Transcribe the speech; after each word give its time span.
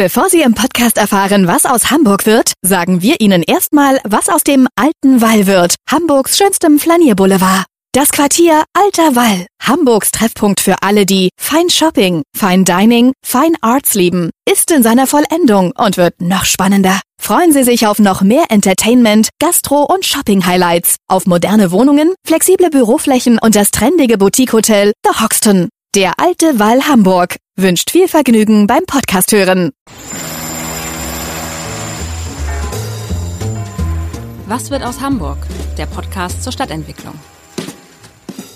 Bevor 0.00 0.30
Sie 0.30 0.40
im 0.40 0.54
Podcast 0.54 0.96
erfahren, 0.96 1.46
was 1.46 1.66
aus 1.66 1.90
Hamburg 1.90 2.24
wird, 2.24 2.54
sagen 2.62 3.02
wir 3.02 3.20
Ihnen 3.20 3.42
erstmal, 3.42 4.00
was 4.04 4.30
aus 4.30 4.42
dem 4.42 4.66
alten 4.74 5.20
Wall 5.20 5.46
wird, 5.46 5.74
Hamburgs 5.90 6.38
schönstem 6.38 6.78
Flanierboulevard. 6.78 7.66
Das 7.92 8.10
Quartier 8.10 8.64
Alter 8.72 9.14
Wall, 9.14 9.46
Hamburgs 9.62 10.10
Treffpunkt 10.10 10.60
für 10.60 10.76
alle, 10.80 11.04
die 11.04 11.28
Fine 11.38 11.68
Shopping, 11.68 12.22
Fine 12.34 12.64
Dining, 12.64 13.12
Fine 13.22 13.56
Arts 13.60 13.92
lieben, 13.92 14.30
ist 14.50 14.70
in 14.70 14.82
seiner 14.82 15.06
Vollendung 15.06 15.72
und 15.76 15.98
wird 15.98 16.22
noch 16.22 16.46
spannender. 16.46 16.98
Freuen 17.20 17.52
Sie 17.52 17.62
sich 17.62 17.86
auf 17.86 17.98
noch 17.98 18.22
mehr 18.22 18.44
Entertainment, 18.48 19.28
Gastro- 19.38 19.84
und 19.84 20.06
Shopping-Highlights, 20.06 20.96
auf 21.08 21.26
moderne 21.26 21.72
Wohnungen, 21.72 22.14
flexible 22.26 22.70
Büroflächen 22.70 23.38
und 23.38 23.54
das 23.54 23.70
trendige 23.70 24.16
Boutique-Hotel 24.16 24.94
The 25.04 25.22
Hoxton. 25.22 25.68
Der 25.96 26.20
alte 26.20 26.60
Wall 26.60 26.82
Hamburg 26.82 27.38
wünscht 27.56 27.90
viel 27.90 28.06
Vergnügen 28.06 28.68
beim 28.68 28.84
Podcast 28.86 29.32
hören. 29.32 29.72
Was 34.46 34.70
wird 34.70 34.84
aus 34.84 35.00
Hamburg? 35.00 35.38
Der 35.76 35.86
Podcast 35.86 36.44
zur 36.44 36.52
Stadtentwicklung. 36.52 37.14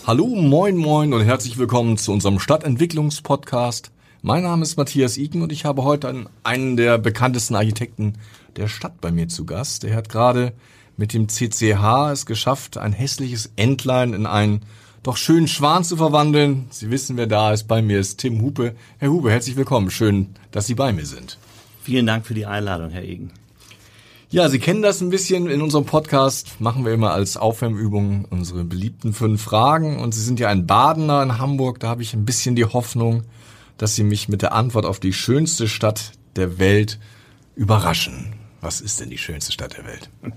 Hallo, 0.06 0.28
moin, 0.28 0.76
moin 0.76 1.12
und 1.12 1.22
herzlich 1.22 1.58
willkommen 1.58 1.98
zu 1.98 2.12
unserem 2.12 2.38
Stadtentwicklungspodcast. 2.38 3.90
Mein 4.22 4.44
Name 4.44 4.62
ist 4.62 4.76
Matthias 4.76 5.16
Iken 5.16 5.42
und 5.42 5.50
ich 5.50 5.64
habe 5.64 5.82
heute 5.82 6.08
einen, 6.08 6.28
einen 6.44 6.76
der 6.76 6.98
bekanntesten 6.98 7.56
Architekten 7.56 8.12
der 8.54 8.68
Stadt 8.68 9.00
bei 9.00 9.10
mir 9.10 9.26
zu 9.26 9.44
Gast. 9.44 9.82
Der 9.82 9.96
hat 9.96 10.08
gerade 10.08 10.52
mit 10.96 11.12
dem 11.12 11.28
CCH 11.28 12.12
es 12.12 12.26
geschafft, 12.26 12.78
ein 12.78 12.92
hässliches 12.92 13.50
Entlein 13.56 14.12
in 14.12 14.26
einen 14.26 14.60
doch 15.04 15.18
schönen 15.18 15.48
Schwan 15.48 15.84
zu 15.84 15.96
verwandeln. 15.98 16.64
Sie 16.70 16.90
wissen, 16.90 17.16
wer 17.18 17.26
da 17.26 17.52
ist. 17.52 17.68
Bei 17.68 17.82
mir 17.82 18.00
ist 18.00 18.16
Tim 18.16 18.40
Hupe. 18.40 18.74
Herr 18.98 19.10
Hupe, 19.10 19.30
herzlich 19.30 19.54
willkommen. 19.54 19.90
Schön, 19.90 20.34
dass 20.50 20.66
Sie 20.66 20.74
bei 20.74 20.92
mir 20.92 21.04
sind. 21.04 21.38
Vielen 21.82 22.06
Dank 22.06 22.26
für 22.26 22.32
die 22.32 22.46
Einladung, 22.46 22.88
Herr 22.90 23.02
Egen. 23.02 23.30
Ja, 24.30 24.48
Sie 24.48 24.58
kennen 24.58 24.80
das 24.80 25.02
ein 25.02 25.10
bisschen. 25.10 25.50
In 25.50 25.60
unserem 25.60 25.84
Podcast 25.84 26.58
machen 26.58 26.86
wir 26.86 26.94
immer 26.94 27.12
als 27.12 27.36
Aufwärmübung 27.36 28.24
unsere 28.30 28.64
beliebten 28.64 29.12
fünf 29.12 29.42
Fragen. 29.42 30.00
Und 30.00 30.14
Sie 30.14 30.22
sind 30.22 30.40
ja 30.40 30.48
ein 30.48 30.66
Badener 30.66 31.22
in 31.22 31.36
Hamburg. 31.36 31.80
Da 31.80 31.88
habe 31.88 32.02
ich 32.02 32.14
ein 32.14 32.24
bisschen 32.24 32.56
die 32.56 32.64
Hoffnung, 32.64 33.24
dass 33.76 33.94
Sie 33.94 34.04
mich 34.04 34.30
mit 34.30 34.40
der 34.40 34.54
Antwort 34.54 34.86
auf 34.86 35.00
die 35.00 35.12
schönste 35.12 35.68
Stadt 35.68 36.12
der 36.34 36.58
Welt 36.58 36.98
überraschen. 37.56 38.32
Was 38.62 38.80
ist 38.80 39.00
denn 39.00 39.10
die 39.10 39.18
schönste 39.18 39.52
Stadt 39.52 39.76
der 39.76 39.84
Welt? 39.84 40.08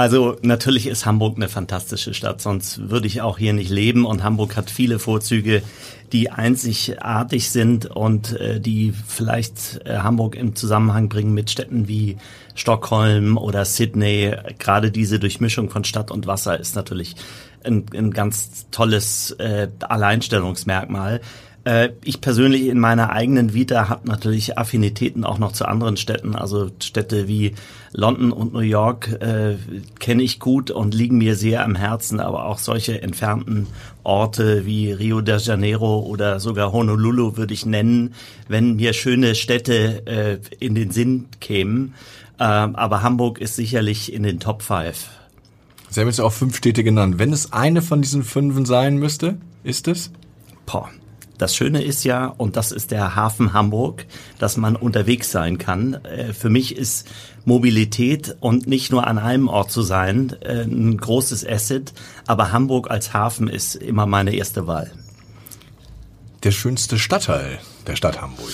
Also 0.00 0.38
natürlich 0.40 0.86
ist 0.86 1.04
Hamburg 1.04 1.36
eine 1.36 1.50
fantastische 1.50 2.14
Stadt, 2.14 2.40
sonst 2.40 2.88
würde 2.88 3.06
ich 3.06 3.20
auch 3.20 3.36
hier 3.36 3.52
nicht 3.52 3.68
leben. 3.68 4.06
Und 4.06 4.24
Hamburg 4.24 4.56
hat 4.56 4.70
viele 4.70 4.98
Vorzüge, 4.98 5.62
die 6.10 6.30
einzigartig 6.30 7.50
sind 7.50 7.84
und 7.84 8.32
äh, 8.40 8.60
die 8.60 8.94
vielleicht 9.06 9.82
äh, 9.84 9.98
Hamburg 9.98 10.36
im 10.36 10.56
Zusammenhang 10.56 11.10
bringen 11.10 11.34
mit 11.34 11.50
Städten 11.50 11.86
wie 11.86 12.16
Stockholm 12.54 13.36
oder 13.36 13.66
Sydney. 13.66 14.34
Gerade 14.58 14.90
diese 14.90 15.18
Durchmischung 15.18 15.68
von 15.68 15.84
Stadt 15.84 16.10
und 16.10 16.26
Wasser 16.26 16.58
ist 16.58 16.76
natürlich 16.76 17.14
ein, 17.62 17.84
ein 17.94 18.10
ganz 18.12 18.70
tolles 18.70 19.32
äh, 19.32 19.68
Alleinstellungsmerkmal. 19.80 21.20
Äh, 21.64 21.90
ich 22.04 22.20
persönlich 22.20 22.66
in 22.66 22.78
meiner 22.78 23.10
eigenen 23.10 23.52
Vita 23.52 23.88
habe 23.88 24.08
natürlich 24.08 24.56
Affinitäten 24.58 25.24
auch 25.24 25.38
noch 25.38 25.52
zu 25.52 25.66
anderen 25.66 25.96
Städten. 25.96 26.34
Also 26.34 26.70
Städte 26.80 27.28
wie 27.28 27.54
London 27.92 28.32
und 28.32 28.52
New 28.52 28.60
York 28.60 29.08
äh, 29.20 29.56
kenne 29.98 30.22
ich 30.22 30.38
gut 30.40 30.70
und 30.70 30.94
liegen 30.94 31.18
mir 31.18 31.36
sehr 31.36 31.64
am 31.64 31.74
Herzen, 31.74 32.20
aber 32.20 32.46
auch 32.46 32.58
solche 32.58 33.02
entfernten 33.02 33.66
Orte 34.04 34.64
wie 34.64 34.92
Rio 34.92 35.20
de 35.20 35.38
Janeiro 35.38 36.00
oder 36.00 36.40
sogar 36.40 36.72
Honolulu 36.72 37.36
würde 37.36 37.52
ich 37.52 37.66
nennen, 37.66 38.14
wenn 38.48 38.76
mir 38.76 38.92
schöne 38.92 39.34
Städte 39.34 40.06
äh, 40.06 40.38
in 40.58 40.74
den 40.74 40.90
Sinn 40.90 41.26
kämen. 41.40 41.94
Äh, 42.38 42.44
aber 42.44 43.02
Hamburg 43.02 43.38
ist 43.38 43.56
sicherlich 43.56 44.12
in 44.12 44.22
den 44.22 44.40
Top 44.40 44.62
5. 44.62 45.08
Sie 45.90 46.00
haben 46.00 46.06
jetzt 46.06 46.20
auch 46.20 46.32
fünf 46.32 46.56
Städte 46.56 46.84
genannt. 46.84 47.18
Wenn 47.18 47.32
es 47.32 47.52
eine 47.52 47.82
von 47.82 48.00
diesen 48.00 48.22
fünf 48.22 48.66
sein 48.66 48.96
müsste, 48.96 49.38
ist 49.64 49.88
es? 49.88 50.12
Boah. 50.64 50.88
Das 51.40 51.56
Schöne 51.56 51.82
ist 51.82 52.04
ja, 52.04 52.26
und 52.26 52.56
das 52.56 52.70
ist 52.70 52.90
der 52.90 53.16
Hafen 53.16 53.54
Hamburg, 53.54 54.04
dass 54.38 54.58
man 54.58 54.76
unterwegs 54.76 55.30
sein 55.30 55.56
kann. 55.56 55.94
Äh, 56.04 56.34
für 56.34 56.50
mich 56.50 56.76
ist 56.76 57.08
Mobilität 57.46 58.36
und 58.40 58.66
nicht 58.66 58.92
nur 58.92 59.06
an 59.06 59.16
einem 59.16 59.48
Ort 59.48 59.70
zu 59.70 59.80
sein 59.80 60.36
äh, 60.42 60.64
ein 60.64 60.98
großes 60.98 61.46
Asset, 61.46 61.94
aber 62.26 62.52
Hamburg 62.52 62.90
als 62.90 63.14
Hafen 63.14 63.48
ist 63.48 63.74
immer 63.74 64.04
meine 64.04 64.34
erste 64.34 64.66
Wahl. 64.66 64.92
Der 66.42 66.50
schönste 66.50 66.98
Stadtteil 66.98 67.58
der 67.86 67.96
Stadt 67.96 68.20
Hamburg. 68.20 68.52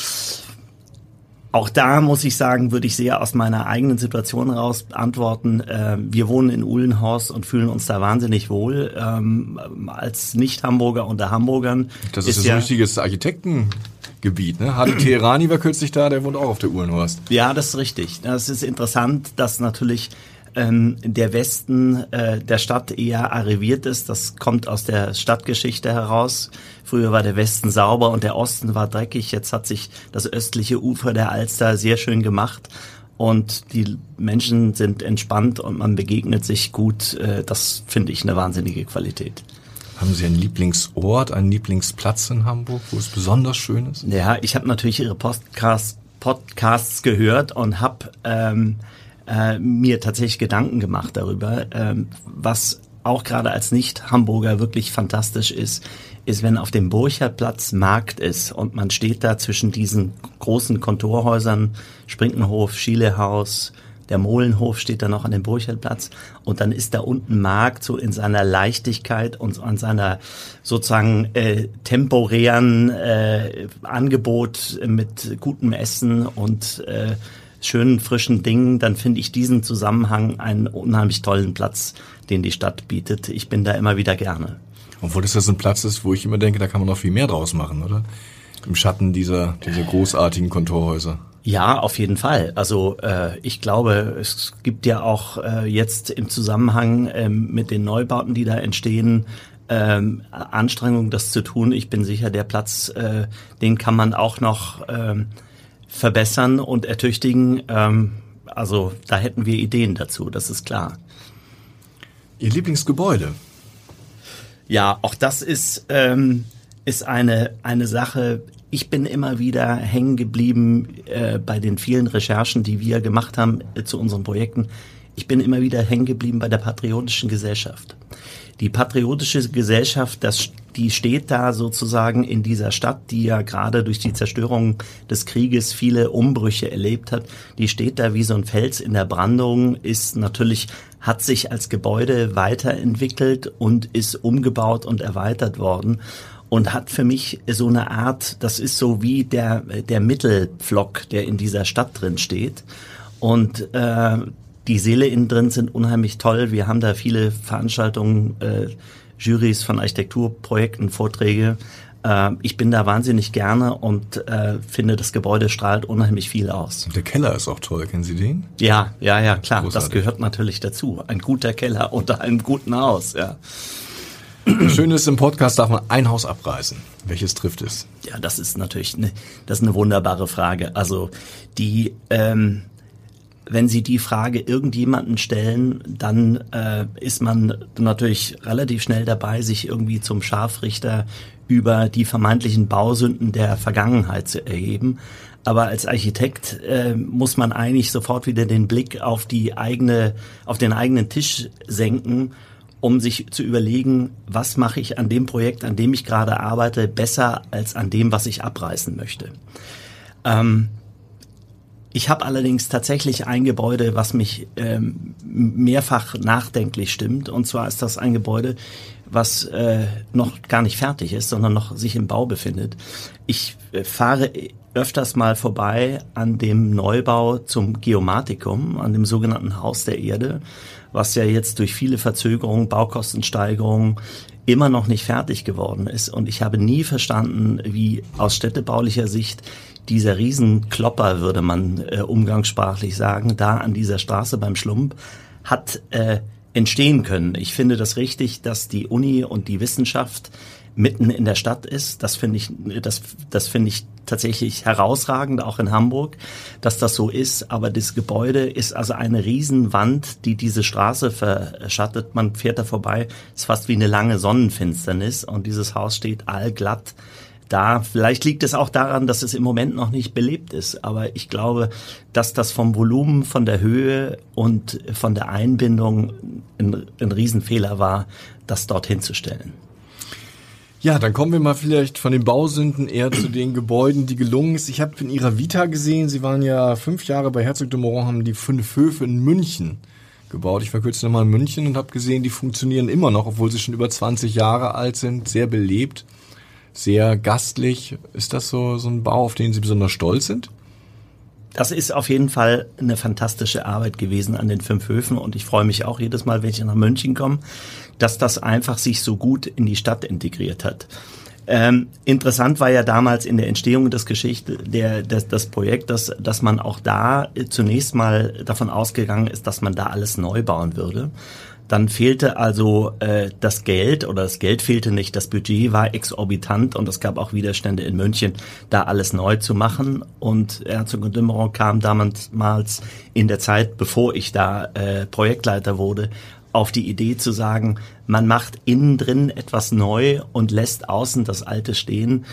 Auch 1.56 1.70
da 1.70 2.02
muss 2.02 2.22
ich 2.24 2.36
sagen, 2.36 2.70
würde 2.70 2.86
ich 2.86 2.96
sehr 2.96 3.22
aus 3.22 3.32
meiner 3.32 3.66
eigenen 3.66 3.96
Situation 3.96 4.52
heraus 4.52 4.84
antworten. 4.92 5.62
Äh, 5.62 5.96
wir 5.98 6.28
wohnen 6.28 6.50
in 6.50 6.62
Uhlenhorst 6.62 7.30
und 7.30 7.46
fühlen 7.46 7.70
uns 7.70 7.86
da 7.86 7.98
wahnsinnig 7.98 8.50
wohl. 8.50 8.94
Ähm, 8.94 9.58
als 9.86 10.34
Nicht-Hamburger 10.34 11.06
unter 11.06 11.30
Hamburgern. 11.30 11.90
Das 12.12 12.26
ist, 12.26 12.36
ist 12.36 12.44
ja 12.44 12.56
ein 12.56 12.58
richtiges 12.58 12.98
Architektengebiet, 12.98 14.60
ne? 14.60 14.76
Hadi 14.76 14.98
Teherani 14.98 15.48
war 15.48 15.56
kürzlich 15.56 15.92
da, 15.92 16.10
der 16.10 16.24
wohnt 16.24 16.36
auch 16.36 16.50
auf 16.50 16.58
der 16.58 16.68
Uhlenhorst. 16.68 17.22
Ja, 17.30 17.54
das 17.54 17.68
ist 17.68 17.78
richtig. 17.78 18.20
Das 18.20 18.50
ist 18.50 18.62
interessant, 18.62 19.30
dass 19.36 19.58
natürlich 19.58 20.10
ähm, 20.56 20.96
der 21.02 21.32
Westen 21.32 22.10
äh, 22.12 22.40
der 22.40 22.58
Stadt 22.58 22.90
eher 22.90 23.32
arriviert 23.32 23.86
ist. 23.86 24.08
Das 24.08 24.36
kommt 24.36 24.66
aus 24.66 24.84
der 24.84 25.14
Stadtgeschichte 25.14 25.92
heraus. 25.92 26.50
Früher 26.82 27.12
war 27.12 27.22
der 27.22 27.36
Westen 27.36 27.70
sauber 27.70 28.10
und 28.10 28.24
der 28.24 28.36
Osten 28.36 28.74
war 28.74 28.88
dreckig. 28.88 29.30
Jetzt 29.30 29.52
hat 29.52 29.66
sich 29.66 29.90
das 30.12 30.26
östliche 30.26 30.82
Ufer 30.82 31.12
der 31.12 31.30
Alster 31.30 31.76
sehr 31.76 31.96
schön 31.96 32.22
gemacht 32.22 32.68
und 33.16 33.72
die 33.72 33.96
Menschen 34.18 34.74
sind 34.74 35.02
entspannt 35.02 35.60
und 35.60 35.78
man 35.78 35.96
begegnet 35.96 36.44
sich 36.44 36.72
gut. 36.72 37.14
Äh, 37.14 37.44
das 37.44 37.82
finde 37.86 38.12
ich 38.12 38.22
eine 38.22 38.36
wahnsinnige 38.36 38.84
Qualität. 38.84 39.42
Haben 39.98 40.12
Sie 40.12 40.26
einen 40.26 40.36
Lieblingsort, 40.36 41.32
einen 41.32 41.50
Lieblingsplatz 41.50 42.28
in 42.28 42.44
Hamburg, 42.44 42.82
wo 42.90 42.98
es 42.98 43.08
besonders 43.08 43.56
schön 43.56 43.86
ist? 43.86 44.04
Ja, 44.04 44.36
ich 44.42 44.54
habe 44.54 44.68
natürlich 44.68 45.00
Ihre 45.00 45.14
Podcasts, 45.14 45.98
Podcasts 46.20 47.02
gehört 47.02 47.52
und 47.52 47.80
habe 47.80 48.10
ähm, 48.24 48.76
äh, 49.26 49.58
mir 49.58 50.00
tatsächlich 50.00 50.38
Gedanken 50.38 50.80
gemacht 50.80 51.16
darüber, 51.16 51.66
ähm, 51.72 52.08
was 52.24 52.80
auch 53.02 53.22
gerade 53.22 53.50
als 53.50 53.70
Nicht-Hamburger 53.70 54.58
wirklich 54.58 54.90
fantastisch 54.90 55.52
ist, 55.52 55.84
ist, 56.24 56.42
wenn 56.42 56.58
auf 56.58 56.72
dem 56.72 56.88
Burcherplatz 56.88 57.72
Markt 57.72 58.18
ist 58.18 58.50
und 58.50 58.74
man 58.74 58.90
steht 58.90 59.22
da 59.22 59.38
zwischen 59.38 59.70
diesen 59.70 60.12
großen 60.40 60.80
Kontorhäusern, 60.80 61.76
Sprinkenhof, 62.06 62.74
Schielehaus, 62.74 63.72
der 64.08 64.18
Molenhof 64.18 64.78
steht 64.78 65.02
da 65.02 65.08
noch 65.08 65.24
an 65.24 65.30
dem 65.30 65.42
Burcherplatz 65.42 66.10
und 66.44 66.60
dann 66.60 66.72
ist 66.72 66.94
da 66.94 67.00
unten 67.00 67.40
Markt 67.40 67.82
so 67.82 67.96
in 67.96 68.12
seiner 68.12 68.44
Leichtigkeit 68.44 69.38
und 69.38 69.60
an 69.60 69.76
seiner 69.76 70.18
sozusagen 70.62 71.30
äh, 71.34 71.68
temporären 71.84 72.90
äh, 72.90 73.68
Angebot 73.82 74.80
mit 74.86 75.40
gutem 75.40 75.72
Essen 75.72 76.26
und 76.26 76.84
äh, 76.86 77.16
schönen, 77.66 78.00
frischen 78.00 78.42
Dingen, 78.42 78.78
dann 78.78 78.96
finde 78.96 79.20
ich 79.20 79.32
diesen 79.32 79.62
Zusammenhang 79.62 80.40
einen 80.40 80.66
unheimlich 80.66 81.22
tollen 81.22 81.54
Platz, 81.54 81.94
den 82.30 82.42
die 82.42 82.52
Stadt 82.52 82.88
bietet. 82.88 83.28
Ich 83.28 83.48
bin 83.48 83.64
da 83.64 83.72
immer 83.72 83.96
wieder 83.96 84.16
gerne. 84.16 84.60
Obwohl 85.00 85.22
das 85.22 85.32
so 85.32 85.52
ein 85.52 85.58
Platz 85.58 85.84
ist, 85.84 86.04
wo 86.04 86.14
ich 86.14 86.24
immer 86.24 86.38
denke, 86.38 86.58
da 86.58 86.66
kann 86.66 86.80
man 86.80 86.88
noch 86.88 86.96
viel 86.96 87.10
mehr 87.10 87.26
draus 87.26 87.54
machen, 87.54 87.82
oder? 87.82 88.02
Im 88.66 88.74
Schatten 88.74 89.12
dieser, 89.12 89.58
dieser 89.64 89.82
großartigen 89.82 90.48
Kontorhäuser. 90.48 91.18
Ja, 91.44 91.78
auf 91.78 91.98
jeden 92.00 92.16
Fall. 92.16 92.52
Also 92.56 92.96
äh, 92.98 93.38
ich 93.40 93.60
glaube, 93.60 94.16
es 94.18 94.54
gibt 94.64 94.84
ja 94.84 95.02
auch 95.02 95.38
äh, 95.38 95.66
jetzt 95.66 96.10
im 96.10 96.28
Zusammenhang 96.28 97.08
ähm, 97.14 97.52
mit 97.52 97.70
den 97.70 97.84
Neubauten, 97.84 98.34
die 98.34 98.44
da 98.44 98.56
entstehen, 98.56 99.26
ähm, 99.68 100.22
Anstrengungen, 100.32 101.10
das 101.10 101.30
zu 101.30 101.42
tun. 101.42 101.70
Ich 101.70 101.88
bin 101.88 102.04
sicher, 102.04 102.30
der 102.30 102.42
Platz, 102.42 102.88
äh, 102.88 103.28
den 103.62 103.78
kann 103.78 103.94
man 103.94 104.12
auch 104.12 104.40
noch 104.40 104.86
ähm, 104.88 105.26
verbessern 105.88 106.60
und 106.60 106.84
ertüchtigen. 106.84 107.62
Ähm, 107.68 108.12
also 108.46 108.92
da 109.06 109.18
hätten 109.18 109.46
wir 109.46 109.54
Ideen 109.54 109.94
dazu, 109.94 110.30
das 110.30 110.50
ist 110.50 110.66
klar. 110.66 110.98
Ihr 112.38 112.50
Lieblingsgebäude? 112.50 113.34
Ja, 114.68 114.98
auch 115.02 115.14
das 115.14 115.42
ist, 115.42 115.86
ähm, 115.88 116.44
ist 116.84 117.06
eine, 117.06 117.54
eine 117.62 117.86
Sache. 117.86 118.42
Ich 118.70 118.90
bin 118.90 119.06
immer 119.06 119.38
wieder 119.38 119.76
hängen 119.76 120.16
geblieben 120.16 120.88
äh, 121.06 121.38
bei 121.38 121.60
den 121.60 121.78
vielen 121.78 122.08
Recherchen, 122.08 122.62
die 122.62 122.80
wir 122.80 123.00
gemacht 123.00 123.38
haben 123.38 123.60
äh, 123.74 123.84
zu 123.84 123.98
unseren 123.98 124.24
Projekten. 124.24 124.68
Ich 125.14 125.28
bin 125.28 125.40
immer 125.40 125.60
wieder 125.60 125.82
hängen 125.82 126.04
geblieben 126.04 126.38
bei 126.38 126.48
der 126.48 126.58
Patriotischen 126.58 127.28
Gesellschaft. 127.28 127.96
Die 128.60 128.70
Patriotische 128.70 129.48
Gesellschaft, 129.48 130.24
das 130.24 130.50
die 130.76 130.90
steht 130.90 131.30
da 131.30 131.52
sozusagen 131.52 132.22
in 132.22 132.42
dieser 132.42 132.70
Stadt, 132.70 133.10
die 133.10 133.24
ja 133.24 133.42
gerade 133.42 133.82
durch 133.82 133.98
die 133.98 134.12
Zerstörung 134.12 134.76
des 135.08 135.24
Krieges 135.24 135.72
viele 135.72 136.10
Umbrüche 136.10 136.70
erlebt 136.70 137.12
hat. 137.12 137.24
Die 137.58 137.68
steht 137.68 137.98
da 137.98 138.14
wie 138.14 138.22
so 138.22 138.34
ein 138.34 138.44
Fels 138.44 138.80
in 138.80 138.92
der 138.92 139.06
Brandung, 139.06 139.76
ist 139.76 140.16
natürlich, 140.16 140.68
hat 141.00 141.22
sich 141.22 141.50
als 141.50 141.68
Gebäude 141.70 142.36
weiterentwickelt 142.36 143.52
und 143.58 143.86
ist 143.94 144.16
umgebaut 144.16 144.84
und 144.84 145.00
erweitert 145.00 145.58
worden. 145.58 146.00
und 146.48 146.72
hat 146.72 146.90
für 146.90 147.02
mich 147.02 147.40
so 147.48 147.66
eine 147.66 147.90
Art, 147.90 148.36
das 148.44 148.60
ist 148.60 148.78
so 148.78 149.02
wie 149.02 149.24
der, 149.24 149.62
der 149.62 149.98
Mittelpflock, 149.98 151.08
der 151.08 151.24
in 151.24 151.36
dieser 151.36 151.64
Stadt 151.64 152.00
drin 152.00 152.18
steht. 152.18 152.62
Und 153.18 153.74
äh, 153.74 154.18
die 154.68 154.78
Seele 154.78 155.06
innen 155.06 155.28
drin 155.28 155.50
sind 155.50 155.74
unheimlich 155.74 156.18
toll. 156.18 156.50
Wir 156.50 156.66
haben 156.66 156.80
da 156.80 156.94
viele 156.94 157.30
Veranstaltungen, 157.30 158.36
äh, 158.40 158.68
Jurys 159.18 159.62
von 159.62 159.78
Architekturprojekten, 159.78 160.90
Vorträge. 160.90 161.56
Äh, 162.02 162.32
ich 162.42 162.56
bin 162.56 162.70
da 162.70 162.86
wahnsinnig 162.86 163.32
gerne 163.32 163.74
und 163.74 164.28
äh, 164.28 164.58
finde, 164.66 164.96
das 164.96 165.12
Gebäude 165.12 165.48
strahlt 165.48 165.84
unheimlich 165.84 166.28
viel 166.28 166.50
aus. 166.50 166.88
Der 166.94 167.02
Keller 167.02 167.34
ist 167.34 167.48
auch 167.48 167.60
toll, 167.60 167.86
kennen 167.86 168.04
Sie 168.04 168.16
den? 168.16 168.44
Ja, 168.60 168.94
ja, 169.00 169.20
ja, 169.20 169.36
klar. 169.36 169.62
Großartig. 169.62 169.88
Das 169.88 169.90
gehört 169.90 170.20
natürlich 170.20 170.60
dazu. 170.60 171.02
Ein 171.06 171.20
guter 171.20 171.52
Keller 171.52 171.92
unter 171.92 172.20
einem 172.20 172.42
guten 172.42 172.74
Haus, 172.74 173.14
ja. 173.14 173.36
Das 174.60 174.76
Schöne 174.76 174.94
ist, 174.94 175.08
im 175.08 175.16
Podcast 175.16 175.58
darf 175.58 175.70
man 175.70 175.82
ein 175.88 176.08
Haus 176.08 176.24
abreißen. 176.24 176.76
Welches 177.04 177.34
trifft 177.34 177.62
es? 177.62 177.88
Ja, 178.04 178.20
das 178.20 178.38
ist 178.38 178.56
natürlich 178.56 178.94
eine, 178.94 179.10
das 179.46 179.58
ist 179.58 179.64
eine 179.64 179.74
wunderbare 179.74 180.28
Frage. 180.28 180.76
Also 180.76 181.10
die, 181.58 181.94
ähm, 182.10 182.62
wenn 183.48 183.68
Sie 183.68 183.82
die 183.82 183.98
Frage 183.98 184.40
irgendjemanden 184.40 185.18
stellen, 185.18 185.82
dann 185.86 186.36
äh, 186.52 186.86
ist 187.00 187.22
man 187.22 187.64
natürlich 187.78 188.36
relativ 188.42 188.82
schnell 188.82 189.04
dabei, 189.04 189.42
sich 189.42 189.68
irgendwie 189.68 190.00
zum 190.00 190.22
Scharfrichter 190.22 191.06
über 191.48 191.88
die 191.88 192.04
vermeintlichen 192.04 192.66
Bausünden 192.66 193.32
der 193.32 193.56
Vergangenheit 193.56 194.28
zu 194.28 194.44
erheben. 194.44 194.98
Aber 195.44 195.66
als 195.66 195.86
Architekt 195.86 196.60
äh, 196.66 196.94
muss 196.94 197.36
man 197.36 197.52
eigentlich 197.52 197.92
sofort 197.92 198.26
wieder 198.26 198.46
den 198.46 198.66
Blick 198.66 199.00
auf 199.00 199.26
die 199.26 199.56
eigene, 199.56 200.14
auf 200.44 200.58
den 200.58 200.72
eigenen 200.72 201.08
Tisch 201.08 201.48
senken 201.68 202.32
um 202.80 203.00
sich 203.00 203.26
zu 203.30 203.42
überlegen, 203.42 204.10
was 204.26 204.56
mache 204.56 204.80
ich 204.80 204.98
an 204.98 205.08
dem 205.08 205.26
Projekt, 205.26 205.64
an 205.64 205.74
dem 205.76 205.92
ich 205.92 206.04
gerade 206.04 206.38
arbeite, 206.38 206.86
besser 206.86 207.42
als 207.50 207.74
an 207.74 207.90
dem, 207.90 208.12
was 208.12 208.26
ich 208.26 208.44
abreißen 208.44 208.94
möchte. 208.96 209.32
Ähm, 210.24 210.68
ich 211.96 212.10
habe 212.10 212.26
allerdings 212.26 212.68
tatsächlich 212.68 213.26
ein 213.26 213.44
Gebäude, 213.44 213.94
was 213.94 214.12
mich 214.12 214.48
ähm, 214.56 215.14
mehrfach 215.24 216.14
nachdenklich 216.18 216.92
stimmt. 216.92 217.30
Und 217.30 217.46
zwar 217.46 217.66
ist 217.66 217.80
das 217.80 217.96
ein 217.96 218.12
Gebäude, 218.12 218.54
was 219.06 219.44
äh, 219.44 219.86
noch 220.12 220.42
gar 220.42 220.60
nicht 220.60 220.76
fertig 220.76 221.14
ist, 221.14 221.30
sondern 221.30 221.54
noch 221.54 221.74
sich 221.74 221.96
im 221.96 222.06
Bau 222.06 222.26
befindet. 222.26 222.76
Ich 223.24 223.56
äh, 223.72 223.82
fahre 223.82 224.30
öfters 224.74 225.16
mal 225.16 225.36
vorbei 225.36 226.00
an 226.12 226.36
dem 226.36 226.72
Neubau 226.74 227.38
zum 227.38 227.80
Geomatikum, 227.80 228.78
an 228.78 228.92
dem 228.92 229.06
sogenannten 229.06 229.62
Haus 229.62 229.86
der 229.86 229.98
Erde 229.98 230.42
was 230.96 231.14
ja 231.14 231.24
jetzt 231.24 231.58
durch 231.58 231.74
viele 231.74 231.98
Verzögerungen, 231.98 232.70
Baukostensteigerungen 232.70 233.96
immer 234.46 234.70
noch 234.70 234.86
nicht 234.86 235.04
fertig 235.04 235.44
geworden 235.44 235.86
ist. 235.88 236.08
Und 236.08 236.26
ich 236.26 236.40
habe 236.42 236.56
nie 236.56 236.84
verstanden, 236.84 237.60
wie 237.64 238.02
aus 238.16 238.34
städtebaulicher 238.34 239.06
Sicht 239.06 239.42
dieser 239.88 240.18
Riesenklopper, 240.18 241.20
würde 241.20 241.42
man 241.42 241.78
äh, 241.78 242.02
umgangssprachlich 242.02 242.96
sagen, 242.96 243.36
da 243.36 243.58
an 243.58 243.74
dieser 243.74 243.98
Straße 243.98 244.38
beim 244.38 244.56
Schlump 244.56 244.94
hat 245.44 245.80
äh, 245.90 246.18
entstehen 246.54 247.02
können. 247.02 247.34
Ich 247.34 247.54
finde 247.54 247.76
das 247.76 247.96
richtig, 247.96 248.42
dass 248.42 248.68
die 248.68 248.86
Uni 248.86 249.24
und 249.24 249.48
die 249.48 249.60
Wissenschaft 249.60 250.30
mitten 250.74 251.10
in 251.10 251.24
der 251.24 251.34
Stadt 251.34 251.66
ist. 251.66 252.02
Das 252.02 252.16
finde 252.16 252.36
ich, 252.36 252.50
das, 252.82 253.00
das 253.30 253.48
finde 253.48 253.68
ich 253.68 253.86
tatsächlich 254.04 254.64
herausragend, 254.64 255.42
auch 255.42 255.58
in 255.58 255.70
Hamburg, 255.70 256.16
dass 256.60 256.78
das 256.78 256.94
so 256.94 257.08
ist. 257.08 257.50
Aber 257.50 257.70
das 257.70 257.94
Gebäude 257.94 258.46
ist 258.46 258.76
also 258.76 258.92
eine 258.92 259.24
Riesenwand, 259.24 260.24
die 260.24 260.34
diese 260.34 260.62
Straße 260.62 261.10
verschattet. 261.10 262.14
Man 262.14 262.34
fährt 262.34 262.58
da 262.58 262.64
vorbei, 262.64 263.08
ist 263.34 263.46
fast 263.46 263.68
wie 263.68 263.74
eine 263.74 263.86
lange 263.86 264.18
Sonnenfinsternis 264.18 265.24
und 265.24 265.46
dieses 265.46 265.74
Haus 265.74 265.96
steht 265.96 266.28
allglatt 266.28 266.94
da. 267.48 267.80
Vielleicht 267.80 268.24
liegt 268.24 268.42
es 268.42 268.54
auch 268.54 268.68
daran, 268.68 269.06
dass 269.06 269.22
es 269.22 269.34
im 269.34 269.42
Moment 269.42 269.74
noch 269.74 269.90
nicht 269.90 270.14
belebt 270.14 270.52
ist. 270.52 270.84
Aber 270.84 271.14
ich 271.16 271.28
glaube, 271.28 271.70
dass 272.12 272.32
das 272.32 272.52
vom 272.52 272.74
Volumen, 272.74 273.24
von 273.24 273.46
der 273.46 273.60
Höhe 273.60 274.18
und 274.34 274.80
von 274.92 275.14
der 275.14 275.28
Einbindung 275.28 276.12
ein, 276.58 276.86
ein 277.00 277.12
Riesenfehler 277.12 277.78
war, 277.78 278.06
das 278.46 278.66
dorthin 278.66 279.00
zu 279.00 279.14
stellen. 279.14 279.52
Ja, 280.86 280.98
dann 280.98 281.12
kommen 281.12 281.32
wir 281.32 281.40
mal 281.40 281.54
vielleicht 281.54 281.98
von 281.98 282.12
den 282.12 282.22
Bausünden 282.22 282.86
eher 282.88 283.10
zu 283.10 283.28
den 283.28 283.54
Gebäuden, 283.54 284.06
die 284.06 284.14
gelungen 284.14 284.54
ist. 284.54 284.68
Ich 284.68 284.80
habe 284.80 284.92
in 285.00 285.10
Ihrer 285.10 285.36
Vita 285.36 285.66
gesehen, 285.66 286.08
Sie 286.08 286.22
waren 286.22 286.42
ja 286.42 286.76
fünf 286.76 287.06
Jahre 287.06 287.30
bei 287.30 287.42
Herzog 287.42 287.70
de 287.70 287.80
Moron, 287.80 288.06
haben 288.06 288.24
die 288.24 288.34
fünf 288.34 288.76
Höfe 288.76 289.04
in 289.04 289.18
München 289.24 289.78
gebaut. 290.30 290.62
Ich 290.62 290.72
war 290.72 290.80
kürzlich 290.80 291.02
nochmal 291.02 291.22
in 291.22 291.30
München 291.30 291.66
und 291.66 291.76
habe 291.76 291.92
gesehen, 291.92 292.22
die 292.22 292.30
funktionieren 292.30 292.88
immer 292.88 293.10
noch, 293.10 293.26
obwohl 293.26 293.50
sie 293.50 293.58
schon 293.58 293.74
über 293.74 293.88
20 293.88 294.34
Jahre 294.34 294.74
alt 294.74 294.96
sind, 294.96 295.28
sehr 295.28 295.46
belebt, 295.46 296.04
sehr 296.76 297.16
gastlich. 297.16 297.98
Ist 298.12 298.32
das 298.32 298.48
so, 298.48 298.78
so 298.78 298.88
ein 298.88 299.02
Bau, 299.02 299.24
auf 299.24 299.34
den 299.34 299.52
Sie 299.52 299.60
besonders 299.60 299.92
stolz 299.92 300.26
sind? 300.26 300.50
Das 301.54 301.70
ist 301.70 301.92
auf 301.92 302.10
jeden 302.10 302.28
Fall 302.28 302.66
eine 302.78 302.98
fantastische 302.98 303.64
Arbeit 303.64 303.96
gewesen 303.96 304.36
an 304.36 304.48
den 304.48 304.60
fünf 304.60 304.88
Höfen 304.88 305.16
und 305.16 305.34
ich 305.34 305.46
freue 305.46 305.64
mich 305.64 305.86
auch 305.86 306.00
jedes 306.00 306.26
Mal, 306.26 306.42
wenn 306.42 306.50
ich 306.50 306.62
nach 306.62 306.74
München 306.74 307.14
komme, 307.14 307.38
dass 307.98 308.18
das 308.18 308.36
einfach 308.36 308.76
sich 308.76 309.02
so 309.02 309.16
gut 309.16 309.46
in 309.46 309.64
die 309.64 309.76
Stadt 309.76 310.04
integriert 310.04 310.66
hat. 310.66 310.86
Ähm, 311.46 311.86
interessant 312.04 312.60
war 312.60 312.70
ja 312.70 312.82
damals 312.82 313.24
in 313.24 313.38
der 313.38 313.46
Entstehung 313.46 313.90
des 313.90 314.04
Geschichte, 314.04 314.58
der, 314.58 315.02
des, 315.02 315.28
das 315.28 315.46
Projekt, 315.46 315.88
dass, 315.90 316.12
dass 316.18 316.42
man 316.42 316.58
auch 316.58 316.80
da 316.80 317.28
zunächst 317.48 317.94
mal 317.94 318.34
davon 318.44 318.68
ausgegangen 318.68 319.28
ist, 319.28 319.46
dass 319.46 319.62
man 319.62 319.74
da 319.74 319.86
alles 319.86 320.18
neu 320.18 320.42
bauen 320.42 320.76
würde. 320.76 321.10
Dann 321.68 321.88
fehlte 321.88 322.36
also 322.36 322.92
äh, 323.00 323.30
das 323.40 323.64
Geld 323.64 324.06
oder 324.06 324.22
das 324.22 324.38
Geld 324.38 324.62
fehlte 324.62 324.92
nicht, 324.92 325.16
das 325.16 325.28
Budget 325.28 325.72
war 325.72 325.94
exorbitant 325.94 326.76
und 326.76 326.88
es 326.88 327.00
gab 327.00 327.18
auch 327.18 327.32
Widerstände 327.32 327.82
in 327.82 327.96
München, 327.96 328.34
da 328.70 328.82
alles 328.82 329.12
neu 329.12 329.36
zu 329.36 329.54
machen. 329.54 330.04
Und 330.20 330.62
Herzog 330.66 331.02
und 331.02 331.16
Dümmeron 331.16 331.52
kam 331.52 331.80
damals 331.80 332.82
in 333.14 333.28
der 333.28 333.38
Zeit, 333.38 333.76
bevor 333.76 334.14
ich 334.14 334.32
da 334.32 334.66
äh, 334.74 335.06
Projektleiter 335.06 335.78
wurde, 335.78 336.10
auf 336.52 336.72
die 336.72 336.88
Idee 336.88 337.16
zu 337.16 337.32
sagen, 337.32 337.78
man 338.06 338.26
macht 338.26 338.60
innen 338.64 338.96
drin 338.96 339.30
etwas 339.30 339.72
neu 339.72 340.22
und 340.32 340.50
lässt 340.50 340.88
außen 340.88 341.24
das 341.24 341.42
Alte 341.42 341.74
stehen, 341.74 342.24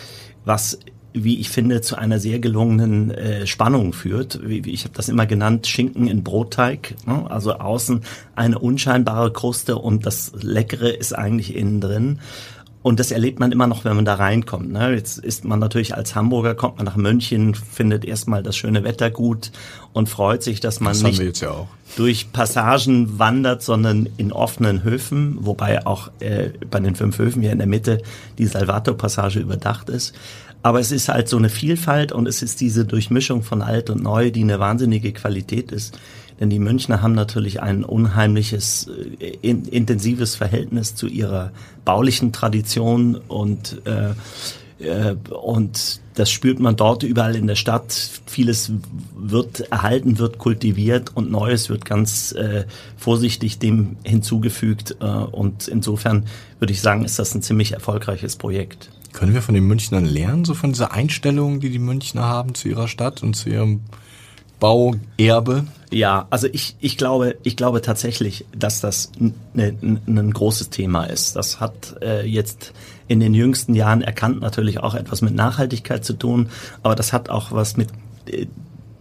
was 0.45 0.79
wie 1.13 1.39
ich 1.39 1.49
finde, 1.49 1.81
zu 1.81 1.95
einer 1.95 2.19
sehr 2.19 2.39
gelungenen 2.39 3.11
äh, 3.11 3.47
Spannung 3.47 3.93
führt. 3.93 4.39
Wie, 4.43 4.65
wie 4.65 4.71
ich 4.71 4.83
habe 4.83 4.95
das 4.95 5.09
immer 5.09 5.25
genannt, 5.25 5.67
Schinken 5.67 6.07
in 6.07 6.23
Brotteig. 6.23 6.95
Ne? 7.05 7.29
Also 7.29 7.53
außen 7.53 8.01
eine 8.35 8.59
unscheinbare 8.59 9.31
Kruste 9.31 9.77
und 9.77 10.05
das 10.05 10.31
Leckere 10.41 10.89
ist 10.89 11.13
eigentlich 11.13 11.55
innen 11.55 11.81
drin. 11.81 12.19
Und 12.83 12.99
das 12.99 13.11
erlebt 13.11 13.39
man 13.39 13.51
immer 13.51 13.65
noch, 13.65 13.85
wenn 13.85 13.95
man 13.95 14.05
da 14.05 14.15
reinkommt. 14.15 14.71
Ne? 14.71 14.93
Jetzt 14.93 15.17
ist 15.17 15.45
man 15.45 15.59
natürlich 15.59 15.95
als 15.95 16.15
Hamburger, 16.15 16.53
kommt 16.53 16.77
man 16.77 16.85
nach 16.85 16.97
München, 16.97 17.55
findet 17.55 18.03
erstmal 18.03 18.43
das 18.43 18.57
schöne 18.57 18.83
Wetter 18.83 19.09
gut 19.09 19.51
und 19.93 20.09
freut 20.09 20.43
sich, 20.43 20.59
dass 20.59 20.81
man 20.81 20.91
das 20.91 21.01
nicht 21.01 21.41
ja 21.41 21.65
durch 21.95 22.31
Passagen 22.31 23.19
wandert, 23.19 23.61
sondern 23.61 24.09
in 24.17 24.31
offenen 24.31 24.83
Höfen, 24.83 25.37
wobei 25.41 25.85
auch 25.85 26.09
äh, 26.19 26.49
bei 26.69 26.79
den 26.79 26.95
fünf 26.95 27.17
Höfen 27.17 27.41
hier 27.41 27.51
in 27.51 27.59
der 27.59 27.67
Mitte 27.67 28.01
die 28.37 28.45
Salvator-Passage 28.45 29.39
überdacht 29.39 29.89
ist. 29.89 30.13
Aber 30.61 30.79
es 30.79 30.91
ist 30.91 31.09
halt 31.09 31.27
so 31.27 31.37
eine 31.37 31.49
Vielfalt 31.49 32.11
und 32.11 32.27
es 32.27 32.41
ist 32.41 32.61
diese 32.61 32.85
Durchmischung 32.85 33.43
von 33.43 33.61
alt 33.61 33.89
und 33.89 34.01
neu, 34.01 34.31
die 34.31 34.41
eine 34.41 34.59
wahnsinnige 34.59 35.11
Qualität 35.11 35.71
ist. 35.71 35.97
Denn 36.39 36.49
die 36.49 36.59
Münchner 36.59 37.01
haben 37.01 37.13
natürlich 37.13 37.61
ein 37.61 37.83
unheimliches, 37.83 38.89
äh, 39.19 39.37
in, 39.41 39.65
intensives 39.65 40.35
Verhältnis 40.35 40.95
zu 40.95 41.07
ihrer 41.07 41.51
baulichen 41.85 42.31
Tradition 42.31 43.15
und 43.15 43.81
äh, 43.85 44.13
äh, 44.83 45.15
und 45.29 46.01
das 46.15 46.29
spürt 46.29 46.59
man 46.59 46.75
dort 46.75 47.03
überall 47.03 47.35
in 47.35 47.47
der 47.47 47.55
Stadt. 47.55 48.21
Vieles 48.25 48.71
wird 49.15 49.61
erhalten, 49.71 50.19
wird 50.19 50.37
kultiviert 50.37 51.15
und 51.15 51.31
Neues 51.31 51.69
wird 51.69 51.85
ganz 51.85 52.33
äh, 52.33 52.65
vorsichtig 52.97 53.59
dem 53.59 53.97
hinzugefügt. 54.03 54.97
Äh, 54.99 55.05
und 55.05 55.67
insofern 55.67 56.25
würde 56.59 56.73
ich 56.73 56.81
sagen, 56.81 57.03
ist 57.03 57.17
das 57.17 57.33
ein 57.33 57.41
ziemlich 57.41 57.71
erfolgreiches 57.71 58.35
Projekt. 58.35 58.89
Können 59.11 59.33
wir 59.33 59.41
von 59.41 59.55
den 59.55 59.65
Münchnern 59.65 60.05
lernen, 60.05 60.43
so 60.43 60.53
von 60.53 60.71
dieser 60.71 60.91
Einstellung, 60.91 61.59
die 61.59 61.69
die 61.69 61.79
Münchner 61.79 62.23
haben 62.23 62.55
zu 62.55 62.67
ihrer 62.67 62.87
Stadt 62.87 63.21
und 63.21 63.35
zu 63.35 63.49
ihrem 63.49 63.81
Bauerbe? 64.63 65.65
Ja, 65.91 66.25
also 66.29 66.47
ich, 66.49 66.77
ich 66.79 66.95
glaube, 66.95 67.35
ich 67.43 67.57
glaube 67.57 67.81
tatsächlich, 67.81 68.45
dass 68.57 68.79
das 68.79 69.11
ne, 69.53 69.75
ein 69.81 70.31
großes 70.31 70.69
Thema 70.69 71.03
ist. 71.03 71.35
Das 71.35 71.59
hat 71.59 71.97
äh, 72.01 72.25
jetzt 72.25 72.71
in 73.09 73.19
den 73.19 73.33
jüngsten 73.33 73.75
Jahren 73.75 74.01
erkannt 74.01 74.39
natürlich 74.39 74.79
auch 74.79 74.95
etwas 74.95 75.21
mit 75.21 75.35
Nachhaltigkeit 75.35 76.05
zu 76.05 76.13
tun, 76.13 76.47
aber 76.81 76.95
das 76.95 77.11
hat 77.11 77.27
auch 77.27 77.51
was 77.51 77.75
mit 77.75 77.89
äh, 78.27 78.45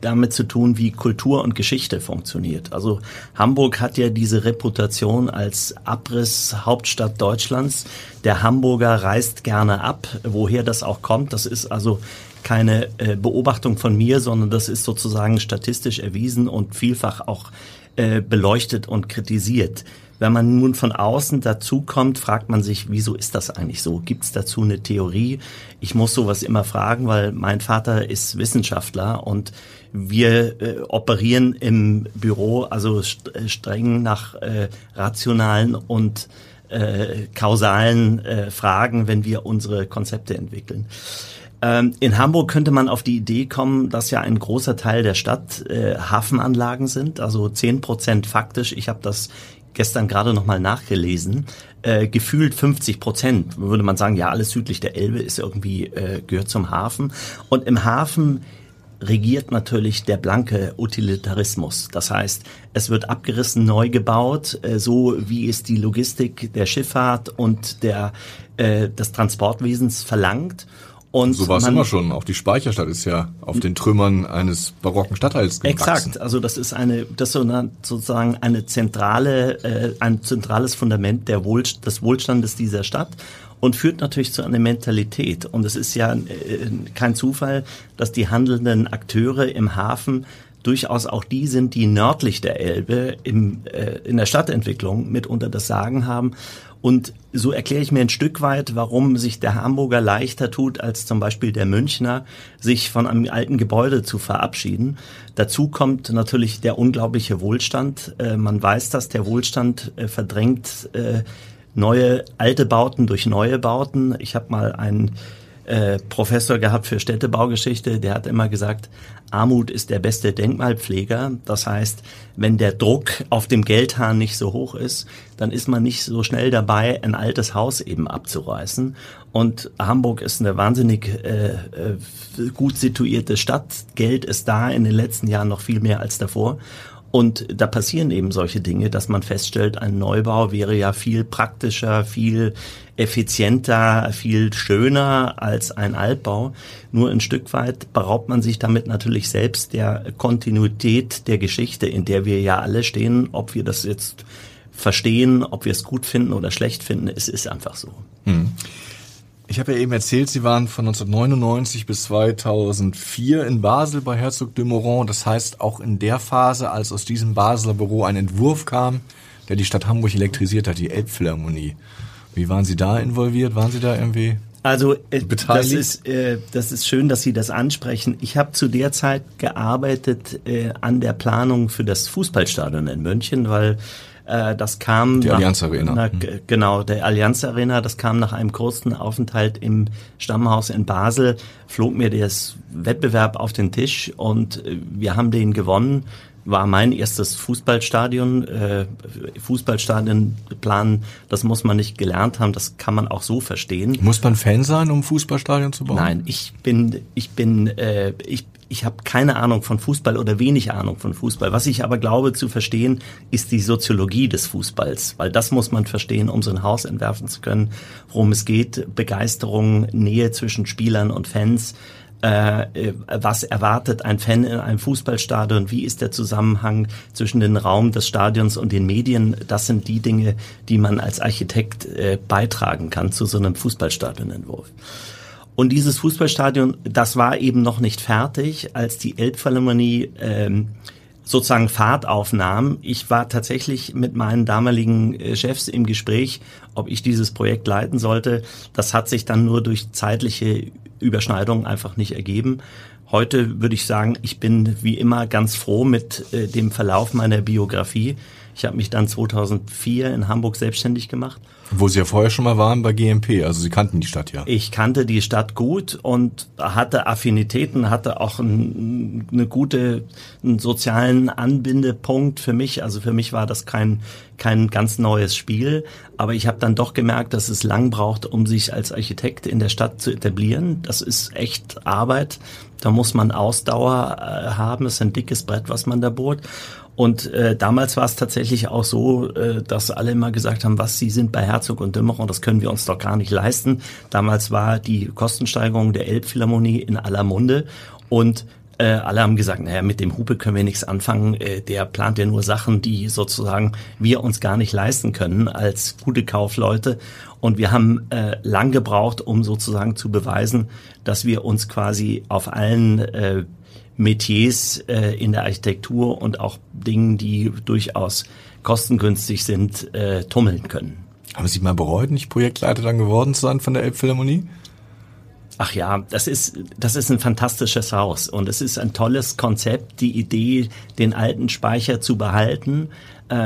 damit 0.01 0.33
zu 0.33 0.43
tun, 0.43 0.79
wie 0.79 0.91
Kultur 0.91 1.45
und 1.45 1.55
Geschichte 1.55 2.01
funktioniert. 2.01 2.73
Also 2.73 2.99
Hamburg 3.37 3.81
hat 3.81 3.99
ja 3.99 4.09
diese 4.09 4.43
Reputation 4.43 5.31
als 5.31 5.77
Abriss-Hauptstadt 5.85 7.21
Deutschlands. 7.21 7.85
Der 8.25 8.43
Hamburger 8.43 8.97
reist 8.97 9.45
gerne 9.45 9.81
ab. 9.85 10.09
Woher 10.25 10.65
das 10.65 10.83
auch 10.83 11.03
kommt, 11.03 11.33
das 11.33 11.47
ist 11.47 11.67
also 11.67 12.01
keine 12.43 12.89
äh, 12.99 13.17
Beobachtung 13.17 13.79
von 13.79 13.97
mir, 13.97 14.21
sondern 14.21 14.51
das 14.51 14.69
ist 14.69 14.85
sozusagen 14.85 15.41
statistisch 15.41 15.99
erwiesen 15.99 16.49
und 16.49 16.75
vielfach 16.75 17.21
auch 17.27 17.51
äh, 17.97 18.21
beleuchtet 18.21 18.89
und 18.89 19.09
kritisiert. 19.09 19.85
Wenn 20.19 20.33
man 20.33 20.61
nun 20.61 20.75
von 20.77 20.93
außen 20.93 21.41
dazu 21.41 21.83
kommt, 21.83 22.17
fragt 22.17 22.49
man 22.49 22.63
sich, 22.63 22.89
wieso 22.89 23.17
ist 23.17 23.35
das 23.35 23.51
eigentlich 23.51 23.83
so? 23.83 23.99
Gibt 24.05 24.23
es 24.23 24.31
dazu 24.31 24.63
eine 24.63 24.81
Theorie? 24.81 25.41
Ich 25.81 25.97
muss 25.97 26.15
sowas 26.15 26.45
immer 26.45 26.63
fragen, 26.63 27.09
weil 27.09 27.33
mein 27.33 27.61
Vater 27.61 28.09
ist 28.09 28.39
Wissenschaftler 28.39 29.27
und 29.27 29.53
wir 29.93 30.63
äh, 30.63 30.81
operieren 30.89 31.55
im 31.55 32.07
Büro 32.15 32.63
also 32.63 33.03
streng 33.03 34.03
nach 34.03 34.35
äh, 34.37 34.69
rationalen 34.95 35.75
und 35.75 36.29
äh, 36.69 37.27
kausalen 37.35 38.25
äh, 38.25 38.51
Fragen, 38.51 39.09
wenn 39.09 39.25
wir 39.25 39.45
unsere 39.45 39.87
Konzepte 39.87 40.37
entwickeln. 40.37 40.87
Ähm, 41.63 41.95
in 42.01 42.19
Hamburg 42.19 42.51
könnte 42.51 42.73
man 42.73 42.89
auf 42.89 43.05
die 43.05 43.17
Idee 43.17 43.47
kommen, 43.47 43.89
dass 43.89 44.11
ja 44.11 44.21
ein 44.21 44.39
großer 44.39 44.77
Teil 44.77 45.05
der 45.05 45.15
Stadt 45.15 45.65
äh, 45.71 45.97
Hafenanlagen 45.97 46.89
sind, 46.89 47.21
also 47.21 47.49
zehn 47.49 47.81
Prozent 47.81 48.27
faktisch. 48.27 48.73
Ich 48.73 48.89
habe 48.89 48.99
das 49.01 49.29
gestern 49.73 50.09
gerade 50.09 50.35
noch 50.35 50.45
mal 50.45 50.61
nachgelesen. 50.61 51.47
Äh, 51.83 52.09
gefühlt 52.09 52.55
50 52.55 53.01
Prozent 53.01 53.59
würde 53.59 53.85
man 53.85 53.97
sagen, 53.97 54.17
ja, 54.17 54.29
alles 54.29 54.51
südlich 54.51 54.81
der 54.81 54.97
Elbe 54.97 55.21
ist 55.21 55.39
irgendwie 55.39 55.87
äh, 55.87 56.21
gehört 56.27 56.49
zum 56.49 56.71
Hafen. 56.71 57.13
Und 57.49 57.67
im 57.67 57.85
Hafen 57.85 58.43
regiert 59.01 59.51
natürlich 59.51 60.05
der 60.05 60.17
blanke 60.17 60.75
Utilitarismus. 60.77 61.89
Das 61.93 62.11
heißt, 62.11 62.43
es 62.73 62.91
wird 62.91 63.11
abgerissen, 63.11 63.65
neu 63.65 63.89
gebaut, 63.89 64.59
äh, 64.63 64.79
so 64.79 65.15
wie 65.19 65.49
es 65.49 65.63
die 65.63 65.77
Logistik 65.77 66.53
der 66.53 66.67
Schifffahrt 66.67 67.29
und 67.29 67.83
der, 67.83 68.13
äh, 68.57 68.89
des 68.89 69.13
Transportwesens 69.13 70.03
verlangt. 70.03 70.67
Und 71.13 71.35
so 71.35 71.47
war 71.47 71.59
es 71.59 71.67
immer 71.67 71.85
schon. 71.85 72.11
Auch 72.11 72.25
die 72.25 72.35
Speicherstadt 72.35 72.89
ist 72.89 73.05
ja 73.05 73.29
auf 73.43 73.61
den 73.61 73.75
Trümmern 73.75 74.25
eines 74.25 74.73
barocken 74.83 75.15
Stadtteils 75.15 75.61
gewachsen. 75.61 75.69
Exakt. 75.69 76.21
Also 76.21 76.41
das 76.41 76.57
ist 76.57 76.73
eine, 76.73 77.05
das 77.05 77.35
ist 77.35 77.47
sozusagen 77.83 78.39
eine 78.41 78.65
zentrale, 78.65 79.63
äh, 79.63 79.95
ein 80.01 80.23
zentrales 80.23 80.75
Fundament 80.75 81.29
der 81.29 81.45
Wohl, 81.45 81.63
des 81.63 82.03
Wohlstandes 82.03 82.57
dieser 82.57 82.83
Stadt 82.83 83.11
und 83.61 83.77
führt 83.77 84.01
natürlich 84.01 84.33
zu 84.33 84.43
einer 84.43 84.59
Mentalität. 84.59 85.45
Und 85.45 85.67
es 85.67 85.77
ist 85.77 85.95
ja 85.95 86.15
äh, 86.15 86.19
kein 86.95 87.15
Zufall, 87.15 87.65
dass 87.99 88.11
die 88.13 88.29
handelnden 88.29 88.89
Akteure 88.89 89.55
im 89.55 89.77
Hafen 89.77 90.25
durchaus 90.63 91.07
auch 91.07 91.25
die 91.25 91.47
sind, 91.47 91.75
die 91.75 91.87
nördlich 91.87 92.41
der 92.41 92.61
Elbe 92.61 93.17
im, 93.23 93.61
äh, 93.65 93.99
in 94.05 94.17
der 94.17 94.27
Stadtentwicklung 94.27 95.11
mitunter 95.11 95.49
das 95.49 95.67
Sagen 95.67 96.07
haben. 96.07 96.33
Und 96.83 97.15
so 97.33 97.53
erkläre 97.53 97.81
ich 97.81 97.93
mir 97.93 98.01
ein 98.01 98.09
Stück 98.09 98.41
weit, 98.41 98.75
warum 98.75 99.17
sich 99.17 99.39
der 99.39 99.55
Hamburger 99.55 100.01
leichter 100.01 100.51
tut, 100.51 100.81
als 100.81 101.07
zum 101.07 101.21
Beispiel 101.21 101.53
der 101.53 101.65
Münchner, 101.65 102.27
sich 102.61 102.91
von 102.91 103.07
einem 103.07 103.29
alten 103.31 103.57
Gebäude 103.57 104.03
zu 104.03 104.19
verabschieden. 104.19 104.99
Dazu 105.37 105.69
kommt 105.69 106.11
natürlich 106.11 106.61
der 106.61 106.79
unglaubliche 106.79 107.41
Wohlstand. 107.41 108.15
Äh, 108.19 108.37
man 108.37 108.61
weiß, 108.61 108.91
dass 108.91 109.09
der 109.09 109.27
Wohlstand 109.27 109.93
äh, 109.97 110.09
verdrängt 110.09 110.91
äh, 110.93 111.23
neue 111.75 112.25
alte 112.37 112.67
Bauten 112.67 113.07
durch 113.07 113.27
neue 113.27 113.59
Bauten. 113.59 114.15
Ich 114.19 114.35
habe 114.35 114.47
mal 114.49 114.73
einen 114.73 115.13
äh, 115.73 115.99
Professor 116.11 116.59
gehabt 116.59 116.87
für 116.87 117.01
Städtebaugeschichte, 117.01 117.99
der 117.99 118.13
hat 118.13 118.27
immer 118.27 118.51
gesagt, 118.51 118.91
Armut 119.31 119.71
ist 119.71 119.89
der 119.89 120.01
beste 120.01 120.35
Denkmalpfleger. 120.35 121.33
Das 121.47 121.67
heißt, 121.67 122.03
wenn 122.37 122.59
der 122.59 122.73
Druck 122.73 123.25
auf 123.31 123.47
dem 123.47 123.65
Geldhahn 123.65 124.19
nicht 124.19 124.37
so 124.37 124.53
hoch 124.53 124.75
ist, 124.75 125.07
dann 125.39 125.51
ist 125.51 125.69
man 125.69 125.83
nicht 125.83 126.05
so 126.05 126.23
schnell 126.25 126.51
dabei, 126.51 127.03
ein 127.03 127.15
altes 127.15 127.55
Haus 127.55 127.81
eben 127.81 128.07
abzureißen. 128.07 128.97
Und 129.33 129.71
Hamburg 129.79 130.21
ist 130.21 130.43
eine 130.43 130.59
wahnsinnig 130.59 131.09
äh, 131.25 131.53
äh 131.53 132.51
gut 132.55 132.77
situierte 132.77 133.39
Stadt. 133.39 133.73
Geld 133.95 134.27
ist 134.27 134.49
da 134.49 134.69
in 134.69 134.85
den 134.85 134.93
letzten 134.93 135.27
Jahren 135.27 135.49
noch 135.49 135.61
viel 135.63 135.81
mehr 135.81 136.01
als 136.01 136.19
davor. 136.19 136.59
Und 137.11 137.47
da 137.55 137.67
passieren 137.67 138.11
eben 138.11 138.31
solche 138.31 138.61
Dinge, 138.61 138.91
dass 138.91 139.09
man 139.09 139.23
feststellt, 139.23 139.79
ein 139.79 139.99
Neubau 139.99 140.53
wäre 140.53 140.75
ja 140.75 140.93
viel 140.93 141.25
praktischer, 141.25 142.05
viel 142.05 142.55
effizienter, 142.97 144.13
viel 144.13 144.53
schöner 144.53 145.43
als 145.43 145.71
ein 145.71 145.95
Altbau. 145.95 146.53
Nur 146.91 147.11
ein 147.11 147.21
Stück 147.21 147.53
weit 147.53 147.93
beraubt 147.93 148.29
man 148.29 148.43
sich 148.43 148.59
damit 148.59 148.87
natürlich 148.87 149.31
selbst 149.31 149.73
der 149.73 150.13
Kontinuität 150.19 151.27
der 151.27 151.39
Geschichte, 151.39 151.87
in 151.87 152.05
der 152.05 152.25
wir 152.25 152.41
ja 152.41 152.59
alle 152.59 152.83
stehen, 152.83 153.31
ob 153.33 153.55
wir 153.55 153.65
das 153.65 153.85
jetzt 153.85 154.25
verstehen, 154.73 155.43
ob 155.43 155.65
wir 155.65 155.73
es 155.73 155.85
gut 155.85 156.07
finden 156.07 156.33
oder 156.33 156.51
schlecht 156.51 156.83
finden. 156.83 157.09
Es 157.09 157.29
ist 157.29 157.49
einfach 157.49 157.77
so. 157.77 157.93
Hm. 158.25 158.53
Ich 159.49 159.59
habe 159.59 159.73
ja 159.73 159.79
eben 159.79 159.93
erzählt, 159.93 160.31
Sie 160.31 160.43
waren 160.45 160.67
von 160.67 160.87
1999 160.87 161.85
bis 161.85 162.05
2004 162.05 163.47
in 163.47 163.61
Basel 163.61 164.01
bei 164.01 164.17
Herzog 164.17 164.55
de 164.55 164.65
Moron. 164.65 165.07
Das 165.07 165.27
heißt, 165.27 165.61
auch 165.61 165.81
in 165.81 165.99
der 165.99 166.19
Phase, 166.19 166.71
als 166.71 166.91
aus 166.91 167.05
diesem 167.05 167.35
Basler 167.35 167.75
Büro 167.75 168.05
ein 168.05 168.17
Entwurf 168.17 168.65
kam, 168.65 169.01
der 169.49 169.57
die 169.57 169.65
Stadt 169.65 169.87
Hamburg 169.87 170.15
elektrisiert 170.15 170.69
hat, 170.69 170.79
die 170.79 170.89
Elbphilharmonie. 170.89 171.77
Wie 172.35 172.49
waren 172.49 172.65
Sie 172.65 172.77
da 172.77 172.99
involviert? 172.99 173.55
Waren 173.55 173.71
Sie 173.71 173.81
da 173.81 173.97
irgendwie 173.97 174.37
also 174.65 174.95
äh, 175.11 175.23
das 175.49 175.73
ist 175.73 176.07
äh, 176.07 176.39
das 176.53 176.71
ist 176.71 176.87
schön, 176.87 177.09
dass 177.09 177.23
Sie 177.23 177.33
das 177.33 177.51
ansprechen. 177.51 178.17
Ich 178.21 178.37
habe 178.37 178.53
zu 178.53 178.69
der 178.69 178.93
Zeit 178.93 179.23
gearbeitet 179.39 180.41
äh, 180.47 180.71
an 180.81 181.01
der 181.01 181.15
Planung 181.15 181.69
für 181.69 181.85
das 181.85 182.07
Fußballstadion 182.07 182.87
in 182.87 183.03
München, 183.03 183.49
weil 183.49 183.79
äh, 184.25 184.55
das 184.55 184.79
kam 184.79 185.21
die 185.21 185.29
nach, 185.29 185.35
Allianz 185.35 185.63
Arena. 185.65 185.95
Nach, 185.95 186.11
genau, 186.47 186.85
der 186.85 187.05
Allianz 187.05 187.43
Arena. 187.43 187.81
Das 187.81 187.97
kam 187.97 188.21
nach 188.21 188.33
einem 188.33 188.53
kurzen 188.53 188.95
Aufenthalt 188.95 189.59
im 189.59 189.87
Stammhaus 190.19 190.71
in 190.71 190.85
Basel. 190.85 191.37
Flog 191.67 191.97
mir 191.97 192.11
das 192.11 192.55
Wettbewerb 192.73 193.37
auf 193.37 193.53
den 193.53 193.73
Tisch 193.73 194.13
und 194.17 194.65
äh, 194.65 194.79
wir 194.93 195.17
haben 195.17 195.33
den 195.33 195.53
gewonnen 195.53 196.05
war 196.45 196.67
mein 196.67 196.93
erstes 196.93 197.35
Fußballstadion. 197.37 198.49
Äh, 198.49 198.87
Fußballstadion 199.39 200.37
planen, 200.61 201.05
das 201.29 201.45
muss 201.45 201.65
man 201.65 201.77
nicht 201.77 201.99
gelernt 201.99 202.41
haben, 202.41 202.53
das 202.53 202.77
kann 202.77 202.95
man 202.95 203.09
auch 203.09 203.23
so 203.23 203.41
verstehen. 203.41 203.99
Muss 204.01 204.23
man 204.23 204.37
Fan 204.37 204.65
sein, 204.65 204.91
um 204.91 205.03
Fußballstadion 205.03 205.73
zu 205.73 205.85
bauen? 205.85 205.97
Nein, 205.97 206.23
ich 206.27 206.53
bin, 206.63 207.03
ich 207.15 207.31
bin, 207.31 207.67
äh, 207.67 208.15
ich 208.27 208.47
ich 208.73 208.87
habe 208.87 208.97
keine 209.05 209.37
Ahnung 209.37 209.63
von 209.63 209.79
Fußball 209.79 210.17
oder 210.17 210.39
wenig 210.39 210.73
Ahnung 210.73 210.97
von 210.97 211.13
Fußball. 211.13 211.53
Was 211.53 211.67
ich 211.67 211.85
aber 211.85 211.99
glaube 211.99 212.33
zu 212.33 212.49
verstehen, 212.49 213.01
ist 213.31 213.53
die 213.53 213.61
Soziologie 213.61 214.29
des 214.29 214.47
Fußballs, 214.47 215.17
weil 215.19 215.31
das 215.31 215.51
muss 215.51 215.73
man 215.73 215.85
verstehen, 215.85 216.31
um 216.31 216.41
so 216.41 216.51
ein 216.51 216.63
Haus 216.63 216.87
entwerfen 216.87 217.29
zu 217.29 217.43
können, 217.43 217.69
worum 218.09 218.33
es 218.33 218.47
geht. 218.47 218.95
Begeisterung, 218.95 219.83
Nähe 219.93 220.31
zwischen 220.31 220.65
Spielern 220.65 221.11
und 221.11 221.29
Fans. 221.29 221.75
Äh, 222.23 222.93
was 223.07 223.43
erwartet 223.43 224.05
ein 224.05 224.21
Fan 224.21 224.45
in 224.45 224.59
einem 224.59 224.79
Fußballstadion? 224.79 225.73
Wie 225.73 225.85
ist 225.85 226.01
der 226.01 226.13
Zusammenhang 226.13 226.87
zwischen 227.13 227.41
dem 227.41 227.57
Raum 227.57 227.91
des 227.91 228.07
Stadions 228.07 228.57
und 228.57 228.71
den 228.71 228.87
Medien? 228.87 229.37
Das 229.49 229.67
sind 229.67 229.89
die 229.89 229.99
Dinge, 229.99 230.37
die 230.69 230.79
man 230.79 231.01
als 231.01 231.19
Architekt 231.19 231.85
äh, 231.85 232.19
beitragen 232.29 232.91
kann 232.91 233.11
zu 233.11 233.27
so 233.27 233.39
einem 233.39 233.57
Fußballstadionentwurf. 233.57 234.71
Und 235.57 235.71
dieses 235.71 235.99
Fußballstadion, 235.99 236.77
das 236.85 237.17
war 237.17 237.39
eben 237.39 237.63
noch 237.63 237.81
nicht 237.81 238.01
fertig, 238.01 238.75
als 238.75 238.99
die 238.99 239.19
Elbphilharmonie 239.19 240.13
ähm, 240.21 240.69
sozusagen 241.25 241.69
Fahrt 241.69 242.07
aufnahm. 242.07 242.79
Ich 242.83 243.11
war 243.11 243.29
tatsächlich 243.29 243.95
mit 243.95 244.15
meinen 244.15 244.47
damaligen 244.47 245.19
äh, 245.19 245.37
Chefs 245.37 245.69
im 245.69 245.87
Gespräch, 245.87 246.41
ob 246.75 246.89
ich 246.89 247.03
dieses 247.03 247.33
Projekt 247.33 247.67
leiten 247.67 247.99
sollte. 247.99 248.43
Das 248.73 248.95
hat 248.95 249.09
sich 249.09 249.25
dann 249.25 249.45
nur 249.45 249.63
durch 249.63 249.91
zeitliche 249.93 250.71
Überschneidungen 251.03 251.67
einfach 251.67 251.97
nicht 251.97 252.13
ergeben. 252.13 252.59
Heute 253.11 253.61
würde 253.61 253.75
ich 253.75 253.85
sagen, 253.85 254.17
ich 254.23 254.41
bin 254.41 254.77
wie 254.81 254.97
immer 254.99 255.27
ganz 255.27 255.55
froh 255.55 255.85
mit 255.85 256.33
äh, 256.33 256.47
dem 256.47 256.71
Verlauf 256.71 257.13
meiner 257.13 257.43
Biografie. 257.43 258.17
Ich 258.55 258.65
habe 258.65 258.77
mich 258.77 258.91
dann 258.91 259.09
2004 259.09 260.13
in 260.13 260.29
Hamburg 260.29 260.57
selbstständig 260.57 261.09
gemacht 261.09 261.41
wo 261.75 261.89
Sie 261.89 261.99
ja 261.99 262.05
vorher 262.05 262.31
schon 262.31 262.45
mal 262.45 262.59
waren 262.59 262.83
bei 262.83 262.93
GMP, 262.93 263.45
also 263.45 263.61
Sie 263.61 263.71
kannten 263.71 264.01
die 264.01 264.07
Stadt 264.07 264.33
ja. 264.33 264.43
Ich 264.47 264.71
kannte 264.71 265.07
die 265.07 265.23
Stadt 265.23 265.55
gut 265.55 265.99
und 266.03 266.49
hatte 266.59 267.07
Affinitäten, 267.07 267.91
hatte 267.91 268.21
auch 268.21 268.39
ein, 268.39 269.27
eine 269.33 269.47
gute, 269.47 270.05
einen 270.43 270.59
sozialen 270.59 271.31
Anbindepunkt 271.31 272.41
für 272.41 272.53
mich. 272.53 272.83
Also 272.83 273.01
für 273.01 273.13
mich 273.13 273.33
war 273.33 273.47
das 273.47 273.65
kein, 273.65 274.01
kein 274.37 274.69
ganz 274.69 274.99
neues 274.99 275.35
Spiel, 275.35 275.85
aber 276.17 276.35
ich 276.35 276.47
habe 276.47 276.59
dann 276.59 276.75
doch 276.75 276.95
gemerkt, 276.95 277.33
dass 277.33 277.49
es 277.49 277.63
lang 277.63 277.91
braucht, 277.91 278.27
um 278.27 278.47
sich 278.47 278.75
als 278.75 278.93
Architekt 278.93 279.47
in 279.47 279.59
der 279.59 279.69
Stadt 279.69 280.01
zu 280.01 280.11
etablieren. 280.11 280.83
Das 280.83 281.01
ist 281.01 281.35
echt 281.35 281.87
Arbeit. 281.87 282.39
Da 282.81 282.91
muss 282.91 283.15
man 283.15 283.31
Ausdauer 283.31 284.17
äh, 284.19 284.51
haben. 284.55 284.87
Es 284.87 284.95
ist 284.95 285.03
ein 285.03 285.13
dickes 285.13 285.45
Brett, 285.45 285.69
was 285.69 285.87
man 285.87 286.01
da 286.01 286.11
bohrt. 286.11 286.41
Und 286.95 287.33
äh, 287.33 287.57
damals 287.57 287.97
war 287.97 288.05
es 288.05 288.17
tatsächlich 288.17 288.69
auch 288.69 288.85
so, 288.85 289.33
äh, 289.35 289.63
dass 289.63 289.91
alle 289.91 290.11
immer 290.11 290.31
gesagt 290.31 290.65
haben, 290.65 290.79
was 290.79 290.99
Sie 290.99 291.11
sind 291.11 291.33
bei 291.33 291.43
Herzog 291.43 291.81
und 291.81 291.97
Dümmerer, 291.97 292.27
das 292.27 292.43
können 292.43 292.61
wir 292.61 292.71
uns 292.71 292.85
doch 292.85 292.99
gar 292.99 293.17
nicht 293.17 293.31
leisten. 293.31 293.81
Damals 294.11 294.51
war 294.51 294.79
die 294.79 295.07
Kostensteigerung 295.07 295.93
der 295.93 296.09
Elbphilharmonie 296.09 296.81
in 296.81 296.99
aller 296.99 297.25
Munde 297.25 297.65
und 298.11 298.45
äh, 298.79 298.85
alle 298.85 299.23
haben 299.23 299.37
gesagt, 299.37 299.63
naja, 299.63 299.81
mit 299.81 300.01
dem 300.01 300.17
Hupe 300.19 300.37
können 300.37 300.57
wir 300.57 300.65
nichts 300.65 300.85
anfangen. 300.85 301.35
Äh, 301.35 301.61
der 301.61 301.87
plant 301.87 302.19
ja 302.19 302.27
nur 302.27 302.43
Sachen, 302.43 302.83
die 302.83 303.09
sozusagen 303.09 303.73
wir 303.99 304.23
uns 304.23 304.41
gar 304.41 304.57
nicht 304.57 304.73
leisten 304.73 305.13
können 305.13 305.49
als 305.49 305.97
gute 306.03 306.25
Kaufleute. 306.25 306.99
Und 307.43 307.59
wir 307.59 307.73
haben 307.73 308.07
äh, 308.11 308.37
lang 308.45 308.71
gebraucht, 308.71 309.21
um 309.21 309.43
sozusagen 309.43 309.97
zu 309.97 310.13
beweisen, 310.13 310.69
dass 311.03 311.25
wir 311.25 311.45
uns 311.45 311.69
quasi 311.69 312.23
auf 312.29 312.53
allen 312.53 313.01
äh, 313.01 313.45
Metiers 313.97 314.79
äh, 314.87 315.17
in 315.17 315.33
der 315.33 315.43
Architektur 315.43 316.23
und 316.23 316.39
auch 316.39 316.59
Dingen, 316.73 317.19
die 317.19 317.53
durchaus 317.65 318.27
kostengünstig 318.63 319.43
sind, 319.43 319.93
äh, 319.93 320.23
tummeln 320.23 320.69
können. 320.69 320.99
Haben 321.35 321.49
Sie 321.49 321.59
mal 321.59 321.75
bereut, 321.75 322.13
nicht 322.13 322.29
Projektleiter 322.29 322.81
dann 322.81 322.99
geworden 322.99 323.35
zu 323.35 323.41
sein 323.41 323.59
von 323.59 323.75
der 323.75 323.83
Elbphilharmonie? 323.83 324.45
Ach 325.59 325.75
ja, 325.75 325.99
das 326.11 326.29
ist, 326.29 326.61
das 326.79 326.95
ist 326.95 327.11
ein 327.11 327.19
fantastisches 327.19 327.93
Haus 327.93 328.29
und 328.29 328.49
es 328.49 328.61
ist 328.61 328.79
ein 328.79 328.93
tolles 328.93 329.37
Konzept, 329.37 330.01
die 330.01 330.17
Idee, 330.17 330.69
den 330.97 331.13
alten 331.13 331.49
Speicher 331.49 332.01
zu 332.01 332.17
behalten, 332.17 332.89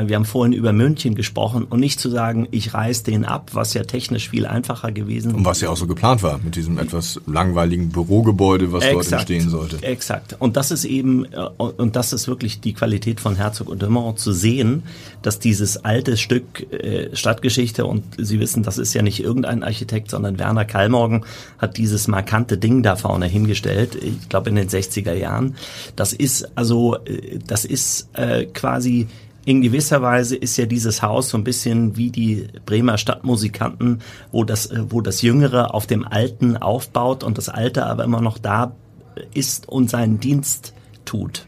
wir 0.07 0.15
haben 0.15 0.25
vorhin 0.25 0.53
über 0.53 0.73
München 0.73 1.15
gesprochen 1.15 1.63
und 1.63 1.79
nicht 1.79 1.99
zu 1.99 2.09
sagen, 2.09 2.47
ich 2.51 2.73
reiß 2.73 3.03
den 3.03 3.25
ab, 3.25 3.51
was 3.53 3.73
ja 3.73 3.83
technisch 3.83 4.29
viel 4.29 4.45
einfacher 4.45 4.91
gewesen 4.91 5.33
Und 5.33 5.45
was 5.45 5.61
ja 5.61 5.69
auch 5.69 5.77
so 5.77 5.87
geplant 5.87 6.23
war 6.23 6.39
mit 6.43 6.55
diesem 6.55 6.77
etwas 6.77 7.21
langweiligen 7.25 7.89
Bürogebäude, 7.89 8.71
was 8.73 8.83
exakt, 8.83 9.05
dort 9.05 9.13
entstehen 9.13 9.49
sollte. 9.49 9.81
Exakt. 9.83 10.35
Und 10.39 10.57
das 10.57 10.71
ist 10.71 10.85
eben, 10.85 11.25
äh, 11.25 11.47
und 11.57 11.95
das 11.95 12.13
ist 12.13 12.27
wirklich 12.27 12.59
die 12.59 12.73
Qualität 12.73 13.19
von 13.19 13.35
Herzog 13.35 13.69
und 13.69 13.81
Dümmer 13.81 14.15
zu 14.15 14.31
sehen, 14.31 14.83
dass 15.21 15.39
dieses 15.39 15.83
alte 15.83 16.17
Stück 16.17 16.71
äh, 16.71 17.15
Stadtgeschichte 17.15 17.85
und 17.85 18.03
Sie 18.17 18.39
wissen, 18.39 18.63
das 18.63 18.77
ist 18.77 18.93
ja 18.93 19.01
nicht 19.01 19.23
irgendein 19.23 19.63
Architekt, 19.63 20.11
sondern 20.11 20.39
Werner 20.39 20.65
Kallmorgen 20.65 21.25
hat 21.57 21.77
dieses 21.77 22.07
markante 22.07 22.57
Ding 22.57 22.83
da 22.83 22.95
vorne 22.95 23.27
hingestellt, 23.27 23.95
ich 23.95 24.29
glaube 24.29 24.49
in 24.49 24.55
den 24.55 24.69
60er 24.69 25.13
Jahren. 25.13 25.55
Das 25.95 26.13
ist 26.13 26.57
also, 26.57 26.97
äh, 27.05 27.39
das 27.45 27.65
ist 27.65 28.09
äh, 28.13 28.45
quasi 28.45 29.07
in 29.47 29.61
gewisser 29.61 30.01
Weise 30.01 30.35
ist 30.35 30.57
ja 30.57 30.65
dieses 30.65 31.01
Haus 31.01 31.29
so 31.29 31.37
ein 31.37 31.45
bisschen 31.45 31.95
wie 31.95 32.11
die 32.11 32.47
Bremer 32.65 32.97
Stadtmusikanten, 32.97 34.01
wo 34.29 34.43
das, 34.43 34.65
äh, 34.65 34.83
wo 34.89 34.99
das 34.99 35.21
Jüngere 35.21 35.73
auf 35.73 35.87
dem 35.87 36.05
Alten 36.05 36.57
aufbaut 36.57 37.23
und 37.23 37.37
das 37.37 37.47
Alte 37.47 37.85
aber 37.85 38.03
immer 38.03 38.19
noch 38.19 38.39
da 38.39 38.75
ist 39.33 39.69
und 39.69 39.89
seinen 39.89 40.19
Dienst 40.19 40.73
tut. 41.05 41.47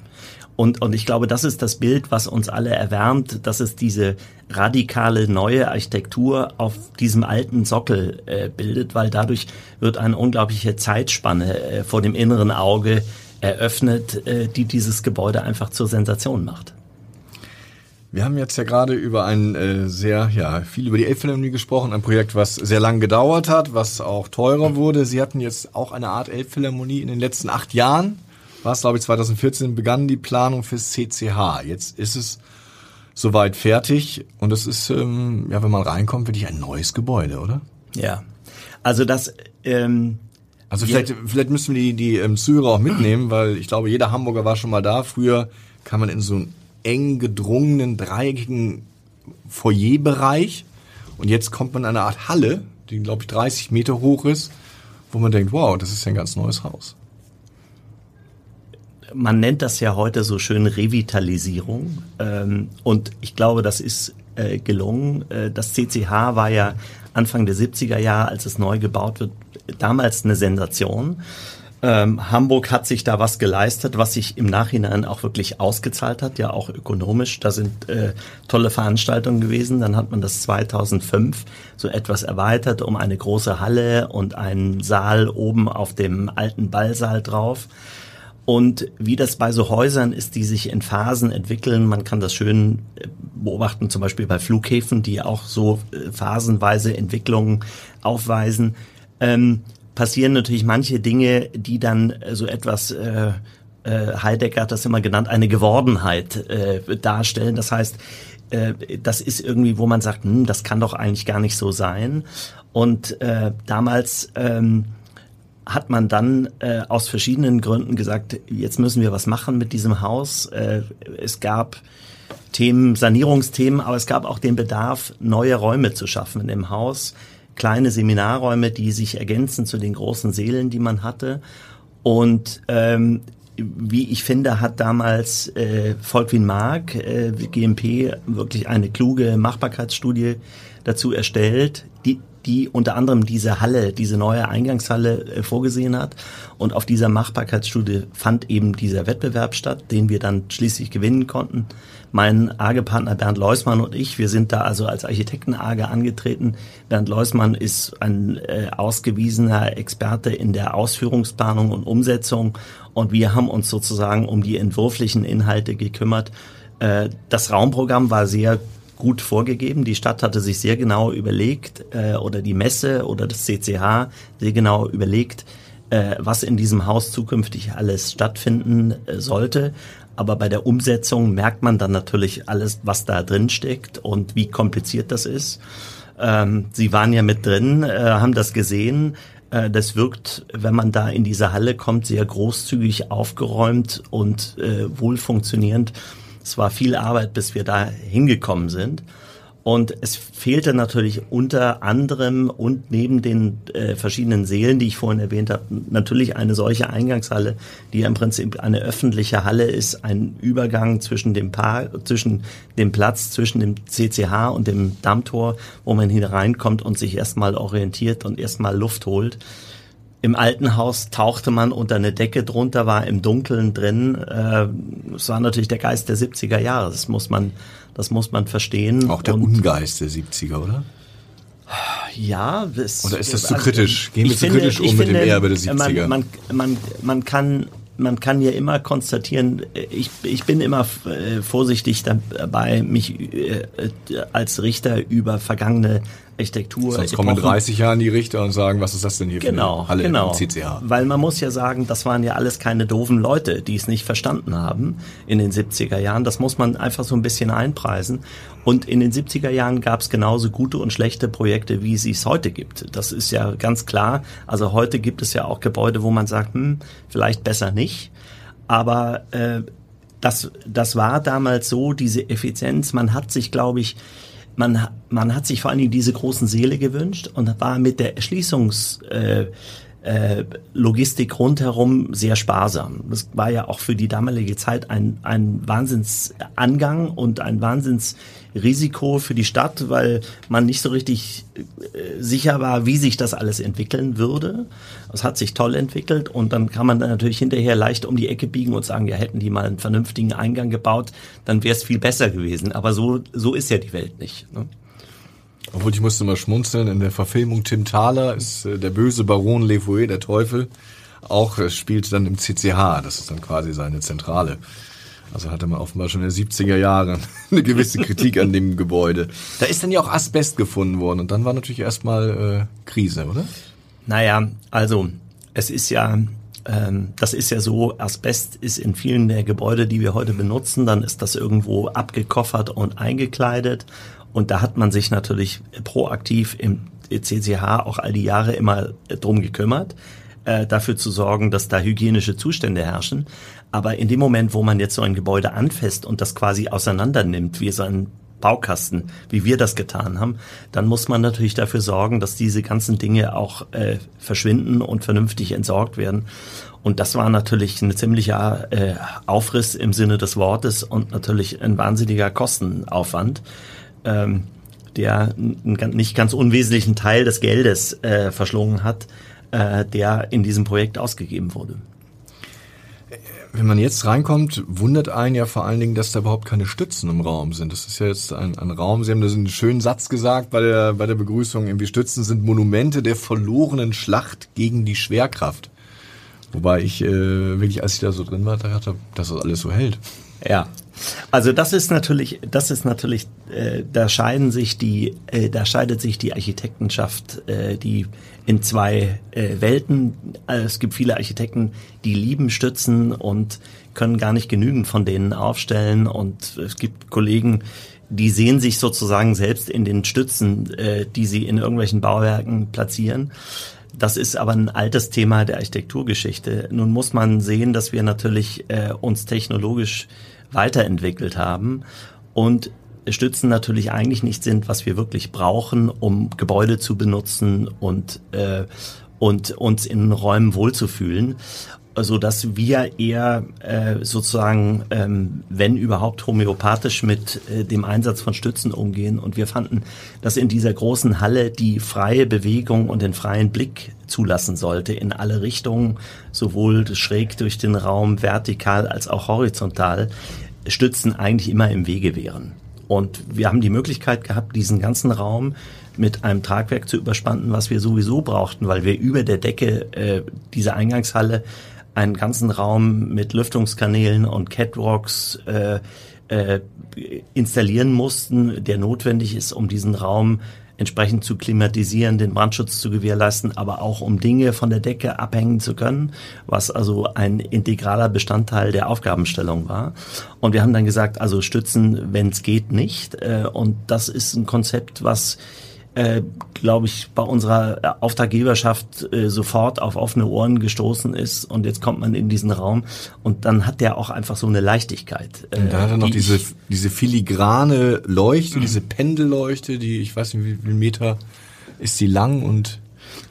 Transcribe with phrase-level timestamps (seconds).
[0.55, 4.15] Und, und ich glaube, das ist das Bild, was uns alle erwärmt, dass es diese
[4.49, 9.47] radikale neue Architektur auf diesem alten Sockel äh, bildet, weil dadurch
[9.81, 13.03] wird eine unglaubliche Zeitspanne äh, vor dem inneren Auge
[13.41, 16.73] eröffnet, äh, die dieses Gebäude einfach zur Sensation macht.
[18.11, 21.93] Wir haben jetzt ja gerade über ein äh, sehr, ja, viel über die Elbphilharmonie gesprochen,
[21.93, 25.05] ein Projekt, was sehr lang gedauert hat, was auch teurer wurde.
[25.05, 28.17] Sie hatten jetzt auch eine Art Elbphilharmonie in den letzten acht Jahren.
[28.63, 31.63] War es, glaube ich, 2014 begann die Planung fürs CCH.
[31.65, 32.39] Jetzt ist es
[33.13, 37.61] soweit fertig und es ist, ähm, ja, wenn man reinkommt, wirklich ein neues Gebäude, oder?
[37.93, 38.23] Ja.
[38.81, 40.17] Also das, ähm,
[40.67, 44.11] also vielleicht, vielleicht müssen wir die, die ähm, Zuhörer auch mitnehmen, weil ich glaube, jeder
[44.11, 45.03] Hamburger war schon mal da.
[45.03, 45.49] Früher
[45.83, 48.83] kam man in so ein eng gedrungenen, dreieckigen
[49.47, 50.65] Foyerbereich.
[51.17, 54.51] Und jetzt kommt man in eine Art Halle, die, glaube ich, 30 Meter hoch ist,
[55.11, 56.95] wo man denkt, wow, das ist ja ein ganz neues Haus.
[59.13, 62.03] Man nennt das ja heute so schön Revitalisierung.
[62.19, 65.29] Ähm, und ich glaube, das ist äh, gelungen.
[65.31, 66.75] Äh, das CCH war ja
[67.13, 69.31] Anfang der 70er Jahre, als es neu gebaut wird,
[69.79, 71.17] damals eine Sensation.
[71.81, 76.37] Ähm, Hamburg hat sich da was geleistet, was sich im Nachhinein auch wirklich ausgezahlt hat,
[76.37, 77.39] ja auch ökonomisch.
[77.39, 78.13] Da sind äh,
[78.49, 79.79] tolle Veranstaltungen gewesen.
[79.79, 81.45] Dann hat man das 2005
[81.77, 87.21] so etwas erweitert um eine große Halle und einen Saal oben auf dem alten Ballsaal
[87.21, 87.69] drauf.
[88.43, 92.33] Und wie das bei so Häusern ist, die sich in Phasen entwickeln, man kann das
[92.33, 97.63] schön äh, beobachten, zum Beispiel bei Flughäfen, die auch so äh, phasenweise Entwicklungen
[98.01, 98.75] aufweisen.
[99.21, 99.61] Ähm,
[99.99, 103.33] passieren natürlich manche Dinge, die dann äh, so etwas äh,
[103.83, 107.57] äh, Heidegger hat das immer genannt, eine Gewordenheit äh, darstellen.
[107.57, 107.97] Das heißt,
[108.51, 111.73] äh, das ist irgendwie, wo man sagt, hm, das kann doch eigentlich gar nicht so
[111.73, 112.23] sein.
[112.71, 114.85] Und äh, damals ähm,
[115.65, 119.99] hat man dann äh, aus verschiedenen Gründen gesagt, jetzt müssen wir was machen mit diesem
[119.99, 120.45] Haus.
[120.45, 120.83] Äh,
[121.17, 121.75] es gab
[122.53, 127.15] Themen, Sanierungsthemen, aber es gab auch den Bedarf, neue Räume zu schaffen dem Haus
[127.59, 131.41] kleine Seminarräume, die sich ergänzen zu den großen Seelen, die man hatte.
[132.01, 133.21] Und ähm,
[133.57, 140.37] wie ich finde, hat damals äh, Volkwin Mark, äh, GMP, wirklich eine kluge Machbarkeitsstudie
[140.85, 141.85] dazu erstellt,
[142.49, 146.15] die, unter anderem diese Halle, diese neue Eingangshalle äh, vorgesehen hat.
[146.57, 151.67] Und auf dieser Machbarkeitsstudie fand eben dieser Wettbewerb statt, den wir dann schließlich gewinnen konnten.
[152.11, 156.55] Mein AGE-Partner Bernd Leusmann und ich, wir sind da also als Architekten-AGE angetreten.
[156.89, 162.57] Bernd Leusmann ist ein äh, ausgewiesener Experte in der Ausführungsplanung und Umsetzung
[162.95, 166.31] und wir haben uns sozusagen um die entwurflichen Inhalte gekümmert.
[166.79, 168.59] Äh, das Raumprogramm war sehr
[168.99, 169.83] gut vorgegeben.
[169.85, 174.51] Die Stadt hatte sich sehr genau überlegt, äh, oder die Messe oder das CCH sehr
[174.51, 175.45] genau überlegt,
[175.89, 179.73] äh, was in diesem Haus zukünftig alles stattfinden äh, sollte.
[180.15, 184.47] Aber bei der Umsetzung merkt man dann natürlich alles, was da drin steckt und wie
[184.47, 185.61] kompliziert das ist.
[186.19, 189.15] Ähm, Sie waren ja mit drin, äh, haben das gesehen.
[189.49, 194.87] Äh, das wirkt, wenn man da in diese Halle kommt, sehr großzügig aufgeräumt und äh,
[194.99, 195.93] wohl funktionierend.
[196.49, 199.03] Es war viel Arbeit, bis wir da hingekommen sind.
[199.61, 205.19] Und es fehlte natürlich unter anderem und neben den äh, verschiedenen Seelen, die ich vorhin
[205.19, 207.55] erwähnt habe, natürlich eine solche Eingangshalle,
[207.93, 212.41] die ja im Prinzip eine öffentliche Halle ist, ein Übergang zwischen dem Paar, zwischen
[212.79, 218.25] dem Platz, zwischen dem CCH und dem Dammtor, wo man hineinkommt und sich erstmal orientiert
[218.25, 219.37] und erstmal Luft holt.
[220.21, 224.15] Im alten Haus tauchte man unter eine Decke drunter, war im Dunkeln drin.
[224.15, 224.67] Äh,
[225.15, 226.91] es war natürlich der Geist der 70er Jahre.
[226.91, 227.51] Das muss man,
[227.93, 229.09] das muss man verstehen.
[229.09, 230.83] Auch der Und, Ungeist der 70er, oder?
[232.15, 234.11] Ja, das, oder ist das zu also, kritisch?
[234.13, 236.07] Gehen wir zu finde, kritisch um mit finde, dem Erbe der 70er?
[236.07, 237.67] Man, man, man, man kann
[237.99, 243.67] man kann ja immer konstatieren, ich, ich bin immer äh, vorsichtig dabei, mich äh,
[244.31, 246.01] als Richter über vergangene
[246.39, 246.93] Architektur.
[246.93, 249.75] Sonst kommen in 30 Jahren die Richter und sagen, was ist das denn hier genau,
[249.75, 250.31] für eine Halle genau.
[250.31, 250.81] im CCH?
[250.81, 254.05] Weil man muss ja sagen, das waren ja alles keine doofen Leute, die es nicht
[254.05, 254.97] verstanden haben
[255.27, 256.23] in den 70er Jahren.
[256.23, 258.21] Das muss man einfach so ein bisschen einpreisen.
[258.63, 262.25] Und in den 70er Jahren gab es genauso gute und schlechte Projekte, wie sie es
[262.25, 262.95] heute gibt.
[262.95, 264.23] Das ist ja ganz klar.
[264.47, 268.11] Also heute gibt es ja auch Gebäude, wo man sagt, hm, vielleicht besser nicht.
[268.67, 269.61] Aber äh,
[270.21, 272.93] das, das war damals so, diese Effizienz.
[272.93, 273.95] Man hat sich, glaube ich,
[274.59, 278.17] man, man hat sich vor allen Dingen diese großen Seele gewünscht und war mit der
[278.17, 279.45] Erschließungs äh,
[280.01, 280.43] äh,
[280.73, 283.05] Logistik rundherum sehr sparsam.
[283.09, 287.61] Das war ja auch für die damalige Zeit ein, ein Wahnsinnsangang und ein
[288.53, 293.33] Wahnsinnsrisiko für die Stadt, weil man nicht so richtig äh, sicher war, wie sich das
[293.33, 294.65] alles entwickeln würde.
[295.13, 298.27] Es hat sich toll entwickelt und dann kann man dann natürlich hinterher leicht um die
[298.27, 301.11] Ecke biegen und sagen, ja, hätten die mal einen vernünftigen Eingang gebaut,
[301.45, 302.71] dann wäre es viel besser gewesen.
[302.71, 304.51] Aber so, so ist ja die Welt nicht.
[304.53, 304.65] Ne?
[305.73, 309.63] Obwohl ich musste mal schmunzeln, in der Verfilmung Tim Thaler ist äh, der böse Baron
[309.63, 310.67] Le Fouet, der Teufel,
[311.27, 314.57] auch äh, spielt dann im CCH, das ist dann quasi seine Zentrale.
[315.33, 317.19] Also hatte man offenbar schon in den 70er Jahren
[317.51, 319.27] eine gewisse Kritik an dem Gebäude.
[319.59, 323.25] Da ist dann ja auch Asbest gefunden worden und dann war natürlich erstmal äh, Krise,
[323.25, 323.45] oder?
[324.07, 325.09] Naja, also
[325.53, 326.17] es ist ja,
[326.65, 330.85] ähm, das ist ja so, Asbest ist in vielen der Gebäude, die wir heute benutzen,
[330.85, 333.85] dann ist das irgendwo abgekoffert und eingekleidet
[334.33, 339.41] und da hat man sich natürlich proaktiv im CCH auch all die Jahre immer drum
[339.41, 339.95] gekümmert,
[340.45, 343.25] äh, dafür zu sorgen, dass da hygienische Zustände herrschen.
[343.71, 347.23] Aber in dem Moment, wo man jetzt so ein Gebäude anfasst und das quasi auseinander
[347.23, 348.07] nimmt, wie so ein
[348.41, 350.37] Baukasten, wie wir das getan haben,
[350.71, 355.51] dann muss man natürlich dafür sorgen, dass diese ganzen Dinge auch äh, verschwinden und vernünftig
[355.51, 356.25] entsorgt werden.
[356.81, 361.77] Und das war natürlich ein ziemlicher äh, Aufriss im Sinne des Wortes und natürlich ein
[361.77, 363.41] wahnsinniger Kostenaufwand
[364.05, 364.43] ähm,
[364.95, 369.07] der einen nicht ganz unwesentlichen Teil des Geldes äh, verschlungen hat,
[369.51, 371.75] äh, der in diesem Projekt ausgegeben wurde.
[373.51, 377.09] Wenn man jetzt reinkommt, wundert einen ja vor allen Dingen, dass da überhaupt keine Stützen
[377.09, 377.71] im Raum sind.
[377.71, 380.51] Das ist ja jetzt ein, ein Raum, Sie haben da so einen schönen Satz gesagt
[380.51, 385.71] bei der, bei der Begrüßung, irgendwie Stützen sind Monumente der verlorenen Schlacht gegen die Schwerkraft.
[386.51, 389.71] Wobei ich äh, wirklich, als ich da so drin war, dachte, dass das alles so
[389.71, 389.97] hält.
[390.47, 390.67] Ja,
[391.31, 396.01] also das ist natürlich, das ist natürlich, äh, da scheiden sich die, äh, da scheidet
[396.01, 398.05] sich die Architektenschaft, äh, die
[398.45, 400.15] in zwei äh, Welten.
[400.47, 401.71] Also es gibt viele Architekten,
[402.03, 403.59] die lieben Stützen und
[403.93, 406.07] können gar nicht genügend von denen aufstellen.
[406.07, 407.63] Und es gibt Kollegen,
[408.09, 413.31] die sehen sich sozusagen selbst in den Stützen, äh, die sie in irgendwelchen Bauwerken platzieren.
[413.97, 416.69] Das ist aber ein altes Thema der Architekturgeschichte.
[416.71, 420.07] Nun muss man sehen, dass wir natürlich äh, uns technologisch
[420.51, 421.83] weiterentwickelt haben
[422.33, 422.71] und
[423.07, 428.65] Stützen natürlich eigentlich nicht sind, was wir wirklich brauchen, um Gebäude zu benutzen und, äh,
[429.17, 431.35] und uns in Räumen wohlzufühlen
[432.03, 438.33] so dass wir eher äh, sozusagen, ähm, wenn überhaupt homöopathisch mit äh, dem Einsatz von
[438.33, 439.19] Stützen umgehen.
[439.19, 439.83] Und wir fanden,
[440.21, 445.13] dass in dieser großen Halle die freie Bewegung und den freien Blick zulassen sollte in
[445.13, 445.97] alle Richtungen,
[446.31, 450.09] sowohl schräg durch den Raum, vertikal als auch horizontal,
[450.67, 452.53] Stützen eigentlich immer im Wege wären.
[452.87, 455.55] Und wir haben die Möglichkeit gehabt, diesen ganzen Raum
[455.95, 460.23] mit einem Tragwerk zu überspannen, was wir sowieso brauchten, weil wir über der Decke äh,
[460.53, 461.43] dieser Eingangshalle
[461.95, 465.79] einen ganzen Raum mit Lüftungskanälen und Catwalks äh,
[466.29, 466.59] äh,
[467.33, 470.41] installieren mussten, der notwendig ist, um diesen Raum
[470.79, 475.59] entsprechend zu klimatisieren, den Brandschutz zu gewährleisten, aber auch um Dinge von der Decke abhängen
[475.59, 476.13] zu können,
[476.47, 479.93] was also ein integraler Bestandteil der Aufgabenstellung war.
[480.39, 483.15] Und wir haben dann gesagt, also stützen, wenn es geht, nicht.
[483.15, 485.37] Äh, und das ist ein Konzept, was
[485.95, 486.21] äh,
[486.53, 491.99] glaube ich, bei unserer Auftraggeberschaft äh, sofort auf offene Ohren gestoßen ist und jetzt kommt
[491.99, 492.83] man in diesen Raum
[493.23, 495.47] und dann hat der auch einfach so eine Leichtigkeit.
[495.51, 500.35] Äh, und da hat er noch diese, diese filigrane Leuchte, diese Pendelleuchte, die, ich weiß
[500.35, 501.17] nicht, wie viel Meter
[501.79, 502.79] ist sie lang und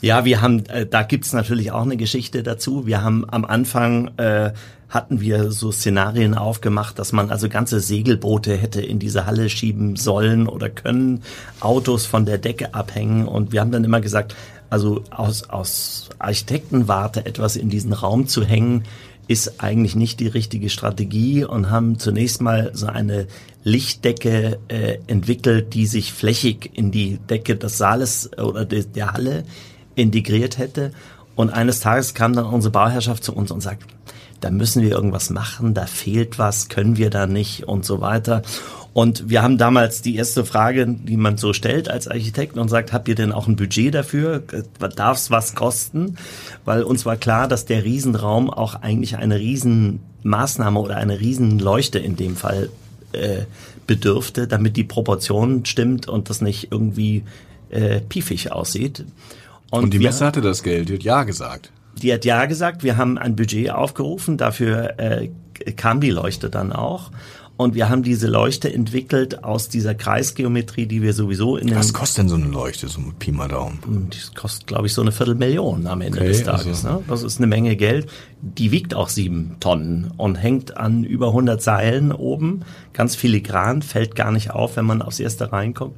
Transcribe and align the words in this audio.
ja, 0.00 0.24
wir 0.24 0.40
haben, 0.40 0.66
äh, 0.66 0.86
da 0.86 1.02
gibt's 1.02 1.32
natürlich 1.32 1.72
auch 1.72 1.82
eine 1.82 1.96
Geschichte 1.96 2.42
dazu. 2.42 2.86
Wir 2.86 3.02
haben 3.02 3.24
am 3.28 3.44
Anfang 3.44 4.10
äh, 4.16 4.52
hatten 4.88 5.20
wir 5.20 5.51
so 5.51 5.70
Szenarien 5.70 6.35
aufgemacht, 6.35 6.98
dass 6.98 7.12
man 7.12 7.31
also 7.31 7.48
ganze 7.48 7.81
Segelboote 7.81 8.57
hätte 8.57 8.81
in 8.81 8.98
diese 8.98 9.27
Halle 9.27 9.51
schieben 9.51 9.96
sollen 9.96 10.48
oder 10.48 10.70
können, 10.70 11.22
Autos 11.61 12.07
von 12.07 12.24
der 12.24 12.38
Decke 12.38 12.74
abhängen. 12.74 13.29
Und 13.29 13.53
wir 13.53 13.61
haben 13.61 13.72
dann 13.72 13.85
immer 13.85 14.01
gesagt, 14.01 14.35
also 14.70 15.03
aus, 15.11 15.48
aus 15.51 16.09
Architektenwarte 16.18 17.27
etwas 17.27 17.57
in 17.57 17.68
diesen 17.68 17.92
Raum 17.92 18.27
zu 18.29 18.44
hängen, 18.44 18.85
ist 19.27 19.62
eigentlich 19.62 19.94
nicht 19.94 20.20
die 20.20 20.27
richtige 20.27 20.70
Strategie 20.70 21.44
und 21.44 21.70
haben 21.70 21.98
zunächst 21.98 22.40
mal 22.40 22.70
so 22.72 22.87
eine 22.87 23.27
Lichtdecke 23.62 24.59
äh, 24.68 24.98
entwickelt, 25.07 25.74
die 25.74 25.87
sich 25.87 26.14
flächig 26.14 26.70
in 26.72 26.90
die 26.90 27.18
Decke 27.18 27.57
des 27.57 27.77
Saales 27.77 28.31
oder 28.38 28.64
de, 28.64 28.85
der 28.85 29.12
Halle 29.12 29.44
integriert 29.94 30.57
hätte. 30.57 30.92
Und 31.37 31.51
eines 31.51 31.81
Tages 31.81 32.14
kam 32.14 32.33
dann 32.33 32.46
unsere 32.46 32.72
Bauherrschaft 32.72 33.22
zu 33.22 33.35
uns 33.35 33.51
und 33.51 33.61
sagt, 33.61 33.85
da 34.40 34.51
müssen 34.51 34.83
wir 34.83 34.90
irgendwas 34.90 35.31
machen, 35.31 35.74
da 35.74 35.87
fehlt 35.87 36.38
was, 36.38 36.68
können 36.68 36.96
wir 36.96 37.11
da 37.11 37.27
nicht 37.27 37.64
und 37.64 37.85
so 37.85 38.01
weiter. 38.01 38.42
Und 38.92 39.31
wir 39.31 39.42
haben 39.42 39.59
damals 39.59 40.03
die 40.03 40.16
erste 40.16 40.44
Frage, 40.44 40.87
die 40.88 41.16
man 41.16 41.37
so 41.37 41.53
stellt 41.53 41.88
als 41.88 42.09
Architekt 42.09 42.57
und 42.57 42.68
sagt, 42.68 42.92
habt 42.92 43.07
ihr 43.07 43.14
denn 43.14 43.33
auch 43.33 43.46
ein 43.46 43.55
Budget 43.55 43.94
dafür? 43.94 44.42
Darf 44.96 45.18
es 45.18 45.31
was 45.31 45.55
kosten? 45.55 46.16
Weil 46.64 46.83
uns 46.83 47.07
war 47.07 47.16
klar, 47.16 47.46
dass 47.46 47.64
der 47.64 47.85
Riesenraum 47.85 48.51
auch 48.51 48.74
eigentlich 48.74 49.16
eine 49.16 49.38
Riesenmaßnahme 49.38 50.81
oder 50.81 50.96
eine 50.96 51.20
Riesenleuchte 51.20 51.98
in 51.98 52.16
dem 52.16 52.35
Fall 52.35 52.70
äh, 53.12 53.42
bedürfte, 53.87 54.48
damit 54.48 54.77
die 54.77 54.85
Proportion 54.85 55.64
stimmt 55.64 56.09
und 56.09 56.29
das 56.29 56.40
nicht 56.40 56.72
irgendwie 56.72 57.22
äh, 57.70 58.01
piefig 58.01 58.51
aussieht. 58.51 59.05
Und, 59.70 59.85
und 59.85 59.94
die 59.94 59.98
Messe 59.98 60.24
hatte 60.24 60.40
das 60.40 60.62
Geld, 60.62 60.88
die 60.88 60.94
hat 60.94 61.03
Ja 61.03 61.22
gesagt. 61.24 61.70
Die 61.98 62.12
hat 62.12 62.24
Ja 62.24 62.46
gesagt, 62.46 62.82
wir 62.82 62.96
haben 62.96 63.18
ein 63.18 63.37
Budget 63.37 63.70
aufgerufen, 63.70 64.37
dafür 64.37 64.98
äh, 64.98 65.28
kam 65.76 66.00
die 66.00 66.11
Leuchte 66.11 66.50
dann 66.50 66.72
auch. 66.72 67.11
Und 67.58 67.74
wir 67.74 67.88
haben 67.88 68.04
diese 68.04 68.28
Leuchte 68.28 68.72
entwickelt 68.72 69.42
aus 69.42 69.68
dieser 69.68 69.92
Kreisgeometrie, 69.92 70.87
die 70.87 71.02
wir 71.02 71.12
sowieso 71.12 71.56
in 71.56 71.66
den... 71.66 71.76
Was 71.76 71.92
kostet 71.92 72.18
denn 72.18 72.28
so 72.28 72.37
eine 72.37 72.46
Leuchte, 72.46 72.87
so 72.87 73.00
ein 73.00 73.14
Pi 73.18 73.32
mal 73.32 73.48
Daumen? 73.48 73.80
Hm, 73.84 74.11
die 74.11 74.18
kostet, 74.37 74.68
glaube 74.68 74.87
ich, 74.87 74.94
so 74.94 75.02
eine 75.02 75.11
Viertelmillion 75.11 75.88
am 75.88 76.00
Ende 76.00 76.20
okay, 76.20 76.28
des 76.28 76.44
Tages. 76.44 76.84
Also. 76.84 76.98
Ne? 77.00 77.04
Das 77.08 77.24
ist 77.24 77.38
eine 77.38 77.48
Menge 77.48 77.74
Geld. 77.74 78.08
Die 78.40 78.70
wiegt 78.70 78.94
auch 78.94 79.08
sieben 79.08 79.56
Tonnen 79.58 80.12
und 80.16 80.37
hängt 80.37 80.76
an 80.76 81.02
über 81.02 81.28
100 81.28 81.61
Seilen 81.61 82.12
oben. 82.12 82.61
Ganz 82.92 83.16
filigran, 83.16 83.82
fällt 83.82 84.14
gar 84.14 84.30
nicht 84.30 84.52
auf, 84.52 84.76
wenn 84.76 84.87
man 84.87 85.02
aufs 85.02 85.18
erste 85.18 85.50
reinkommt. 85.50 85.96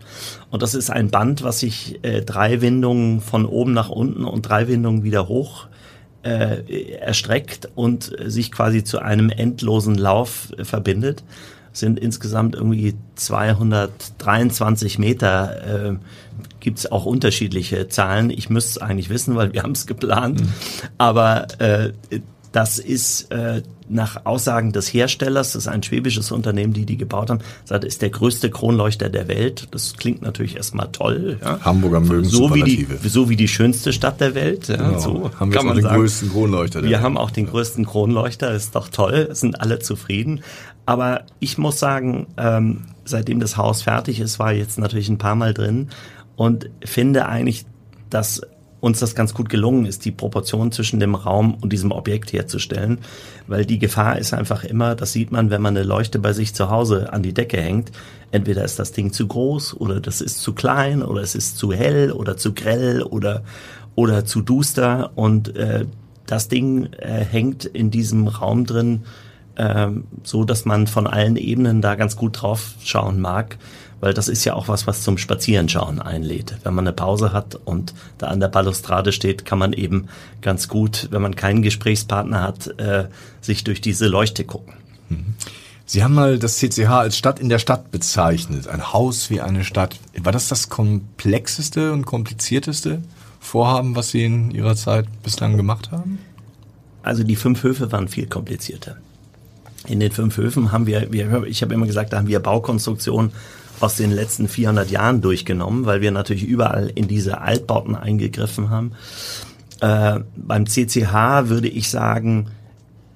Und 0.50 0.62
das 0.62 0.74
ist 0.74 0.88
ein 0.88 1.10
Band, 1.10 1.42
was 1.42 1.60
sich 1.60 1.98
äh, 2.00 2.22
drei 2.22 2.62
Windungen 2.62 3.20
von 3.20 3.44
oben 3.44 3.74
nach 3.74 3.90
unten 3.90 4.24
und 4.24 4.48
drei 4.48 4.66
Windungen 4.66 5.04
wieder 5.04 5.28
hoch 5.28 5.66
äh, 6.22 6.92
erstreckt 6.94 7.68
und 7.74 8.12
sich 8.24 8.52
quasi 8.52 8.84
zu 8.84 8.98
einem 9.00 9.30
endlosen 9.30 9.94
Lauf 9.96 10.52
äh, 10.56 10.64
verbindet. 10.64 11.22
Sind 11.72 12.00
insgesamt 12.00 12.56
irgendwie 12.56 12.94
223 13.14 14.98
Meter. 14.98 15.90
Äh, 15.90 15.96
Gibt 16.58 16.78
es 16.78 16.90
auch 16.90 17.06
unterschiedliche 17.06 17.88
Zahlen. 17.88 18.30
Ich 18.30 18.50
müsste 18.50 18.70
es 18.70 18.78
eigentlich 18.78 19.08
wissen, 19.08 19.36
weil 19.36 19.52
wir 19.52 19.62
haben 19.62 19.72
es 19.72 19.86
geplant. 19.86 20.40
Mhm. 20.40 20.52
Aber 20.98 21.46
äh, 21.60 21.92
das 22.52 22.78
ist 22.78 23.30
äh, 23.30 23.62
nach 23.88 24.24
Aussagen 24.24 24.72
des 24.72 24.92
Herstellers, 24.92 25.52
das 25.52 25.62
ist 25.64 25.68
ein 25.68 25.82
schwäbisches 25.82 26.32
Unternehmen, 26.32 26.72
die 26.72 26.84
die 26.84 26.96
gebaut 26.96 27.30
haben, 27.30 27.40
sagt, 27.64 27.84
ist 27.84 28.02
der 28.02 28.10
größte 28.10 28.50
Kronleuchter 28.50 29.08
der 29.08 29.28
Welt. 29.28 29.68
Das 29.70 29.96
klingt 29.96 30.22
natürlich 30.22 30.56
erstmal 30.56 30.90
toll. 30.92 31.38
Ja. 31.40 31.60
Hamburger 31.62 32.00
mögen 32.00 32.24
so 32.24 32.54
wie 32.54 32.62
die 32.62 32.86
so 33.08 33.28
wie 33.28 33.36
die 33.36 33.48
schönste 33.48 33.92
Stadt 33.92 34.20
der 34.20 34.34
Welt. 34.34 34.68
Ja. 34.68 34.76
Genau. 34.76 34.98
So 34.98 35.30
haben 35.38 35.52
wir 35.52 35.58
kann 35.58 35.66
man 35.66 35.76
den 35.76 35.84
sagen. 35.84 35.96
größten 35.96 36.30
Kronleuchter. 36.30 36.82
wir 36.82 36.90
Welt. 36.90 37.00
haben 37.02 37.16
auch 37.16 37.30
den 37.30 37.46
größten 37.46 37.86
Kronleuchter. 37.86 38.52
Ist 38.52 38.74
doch 38.74 38.88
toll. 38.88 39.28
Sind 39.32 39.60
alle 39.60 39.78
zufrieden. 39.78 40.42
Aber 40.86 41.22
ich 41.38 41.58
muss 41.58 41.78
sagen, 41.78 42.26
ähm, 42.36 42.82
seitdem 43.04 43.38
das 43.38 43.56
Haus 43.56 43.82
fertig 43.82 44.20
ist, 44.20 44.38
war 44.38 44.52
jetzt 44.52 44.78
natürlich 44.78 45.08
ein 45.08 45.18
paar 45.18 45.34
Mal 45.36 45.54
drin 45.54 45.88
und 46.36 46.70
finde 46.84 47.26
eigentlich, 47.26 47.64
dass 48.08 48.42
uns 48.80 48.98
das 48.98 49.14
ganz 49.14 49.34
gut 49.34 49.48
gelungen 49.48 49.86
ist, 49.86 50.04
die 50.04 50.10
Proportion 50.10 50.72
zwischen 50.72 51.00
dem 51.00 51.14
Raum 51.14 51.54
und 51.60 51.72
diesem 51.72 51.92
Objekt 51.92 52.32
herzustellen, 52.32 52.98
weil 53.46 53.66
die 53.66 53.78
Gefahr 53.78 54.18
ist 54.18 54.32
einfach 54.32 54.64
immer, 54.64 54.94
das 54.94 55.12
sieht 55.12 55.32
man, 55.32 55.50
wenn 55.50 55.62
man 55.62 55.76
eine 55.76 55.86
Leuchte 55.86 56.18
bei 56.18 56.32
sich 56.32 56.54
zu 56.54 56.70
Hause 56.70 57.12
an 57.12 57.22
die 57.22 57.34
Decke 57.34 57.60
hängt, 57.60 57.92
entweder 58.30 58.64
ist 58.64 58.78
das 58.78 58.92
Ding 58.92 59.12
zu 59.12 59.26
groß 59.26 59.74
oder 59.78 60.00
das 60.00 60.20
ist 60.20 60.40
zu 60.40 60.54
klein 60.54 61.02
oder 61.02 61.20
es 61.20 61.34
ist 61.34 61.58
zu 61.58 61.72
hell 61.72 62.12
oder 62.12 62.36
zu 62.36 62.54
grell 62.54 63.02
oder 63.02 63.42
oder 63.94 64.24
zu 64.24 64.40
duster. 64.40 65.10
Und 65.14 65.56
äh, 65.56 65.86
das 66.26 66.48
Ding 66.48 66.92
äh, 66.98 67.24
hängt 67.24 67.64
in 67.64 67.90
diesem 67.90 68.28
Raum 68.28 68.64
drin, 68.64 69.02
äh, 69.56 69.88
so 70.22 70.44
dass 70.44 70.64
man 70.64 70.86
von 70.86 71.06
allen 71.06 71.36
Ebenen 71.36 71.82
da 71.82 71.96
ganz 71.96 72.16
gut 72.16 72.40
drauf 72.40 72.74
schauen 72.82 73.20
mag 73.20 73.58
weil 74.00 74.14
das 74.14 74.28
ist 74.28 74.44
ja 74.44 74.54
auch 74.54 74.68
was, 74.68 74.86
was 74.86 75.02
zum 75.02 75.18
Spazierenschauen 75.18 76.00
einlädt. 76.00 76.56
Wenn 76.62 76.74
man 76.74 76.86
eine 76.86 76.94
Pause 76.94 77.32
hat 77.32 77.54
und 77.64 77.94
da 78.18 78.28
an 78.28 78.40
der 78.40 78.48
Balustrade 78.48 79.12
steht, 79.12 79.44
kann 79.44 79.58
man 79.58 79.72
eben 79.72 80.08
ganz 80.40 80.68
gut, 80.68 81.08
wenn 81.10 81.22
man 81.22 81.36
keinen 81.36 81.62
Gesprächspartner 81.62 82.42
hat, 82.42 82.78
äh, 82.78 83.06
sich 83.40 83.64
durch 83.64 83.80
diese 83.80 84.06
Leuchte 84.06 84.44
gucken. 84.44 84.74
Mhm. 85.08 85.34
Sie 85.84 86.04
haben 86.04 86.14
mal 86.14 86.38
das 86.38 86.58
CCH 86.58 86.88
als 86.88 87.18
Stadt 87.18 87.40
in 87.40 87.48
der 87.48 87.58
Stadt 87.58 87.90
bezeichnet, 87.90 88.68
ein 88.68 88.92
Haus 88.92 89.28
wie 89.28 89.40
eine 89.40 89.64
Stadt. 89.64 89.98
War 90.22 90.30
das 90.30 90.46
das 90.46 90.68
komplexeste 90.68 91.92
und 91.92 92.06
komplizierteste 92.06 93.02
Vorhaben, 93.40 93.96
was 93.96 94.10
Sie 94.10 94.24
in 94.24 94.52
Ihrer 94.52 94.76
Zeit 94.76 95.06
bislang 95.24 95.56
gemacht 95.56 95.90
haben? 95.90 96.20
Also 97.02 97.24
die 97.24 97.34
fünf 97.34 97.64
Höfe 97.64 97.90
waren 97.90 98.06
viel 98.06 98.26
komplizierter. 98.26 98.98
In 99.88 99.98
den 99.98 100.12
fünf 100.12 100.36
Höfen 100.36 100.70
haben 100.70 100.86
wir, 100.86 101.10
wir 101.10 101.42
ich 101.44 101.62
habe 101.62 101.74
immer 101.74 101.86
gesagt, 101.86 102.12
da 102.12 102.18
haben 102.18 102.28
wir 102.28 102.38
Baukonstruktionen 102.38 103.32
aus 103.80 103.96
den 103.96 104.10
letzten 104.10 104.48
400 104.48 104.90
Jahren 104.90 105.20
durchgenommen, 105.20 105.86
weil 105.86 106.00
wir 106.00 106.10
natürlich 106.10 106.44
überall 106.44 106.90
in 106.94 107.08
diese 107.08 107.40
Altbauten 107.40 107.96
eingegriffen 107.96 108.70
haben. 108.70 108.92
Äh, 109.80 110.20
beim 110.36 110.66
CCH 110.66 111.48
würde 111.48 111.68
ich 111.68 111.88
sagen, 111.88 112.48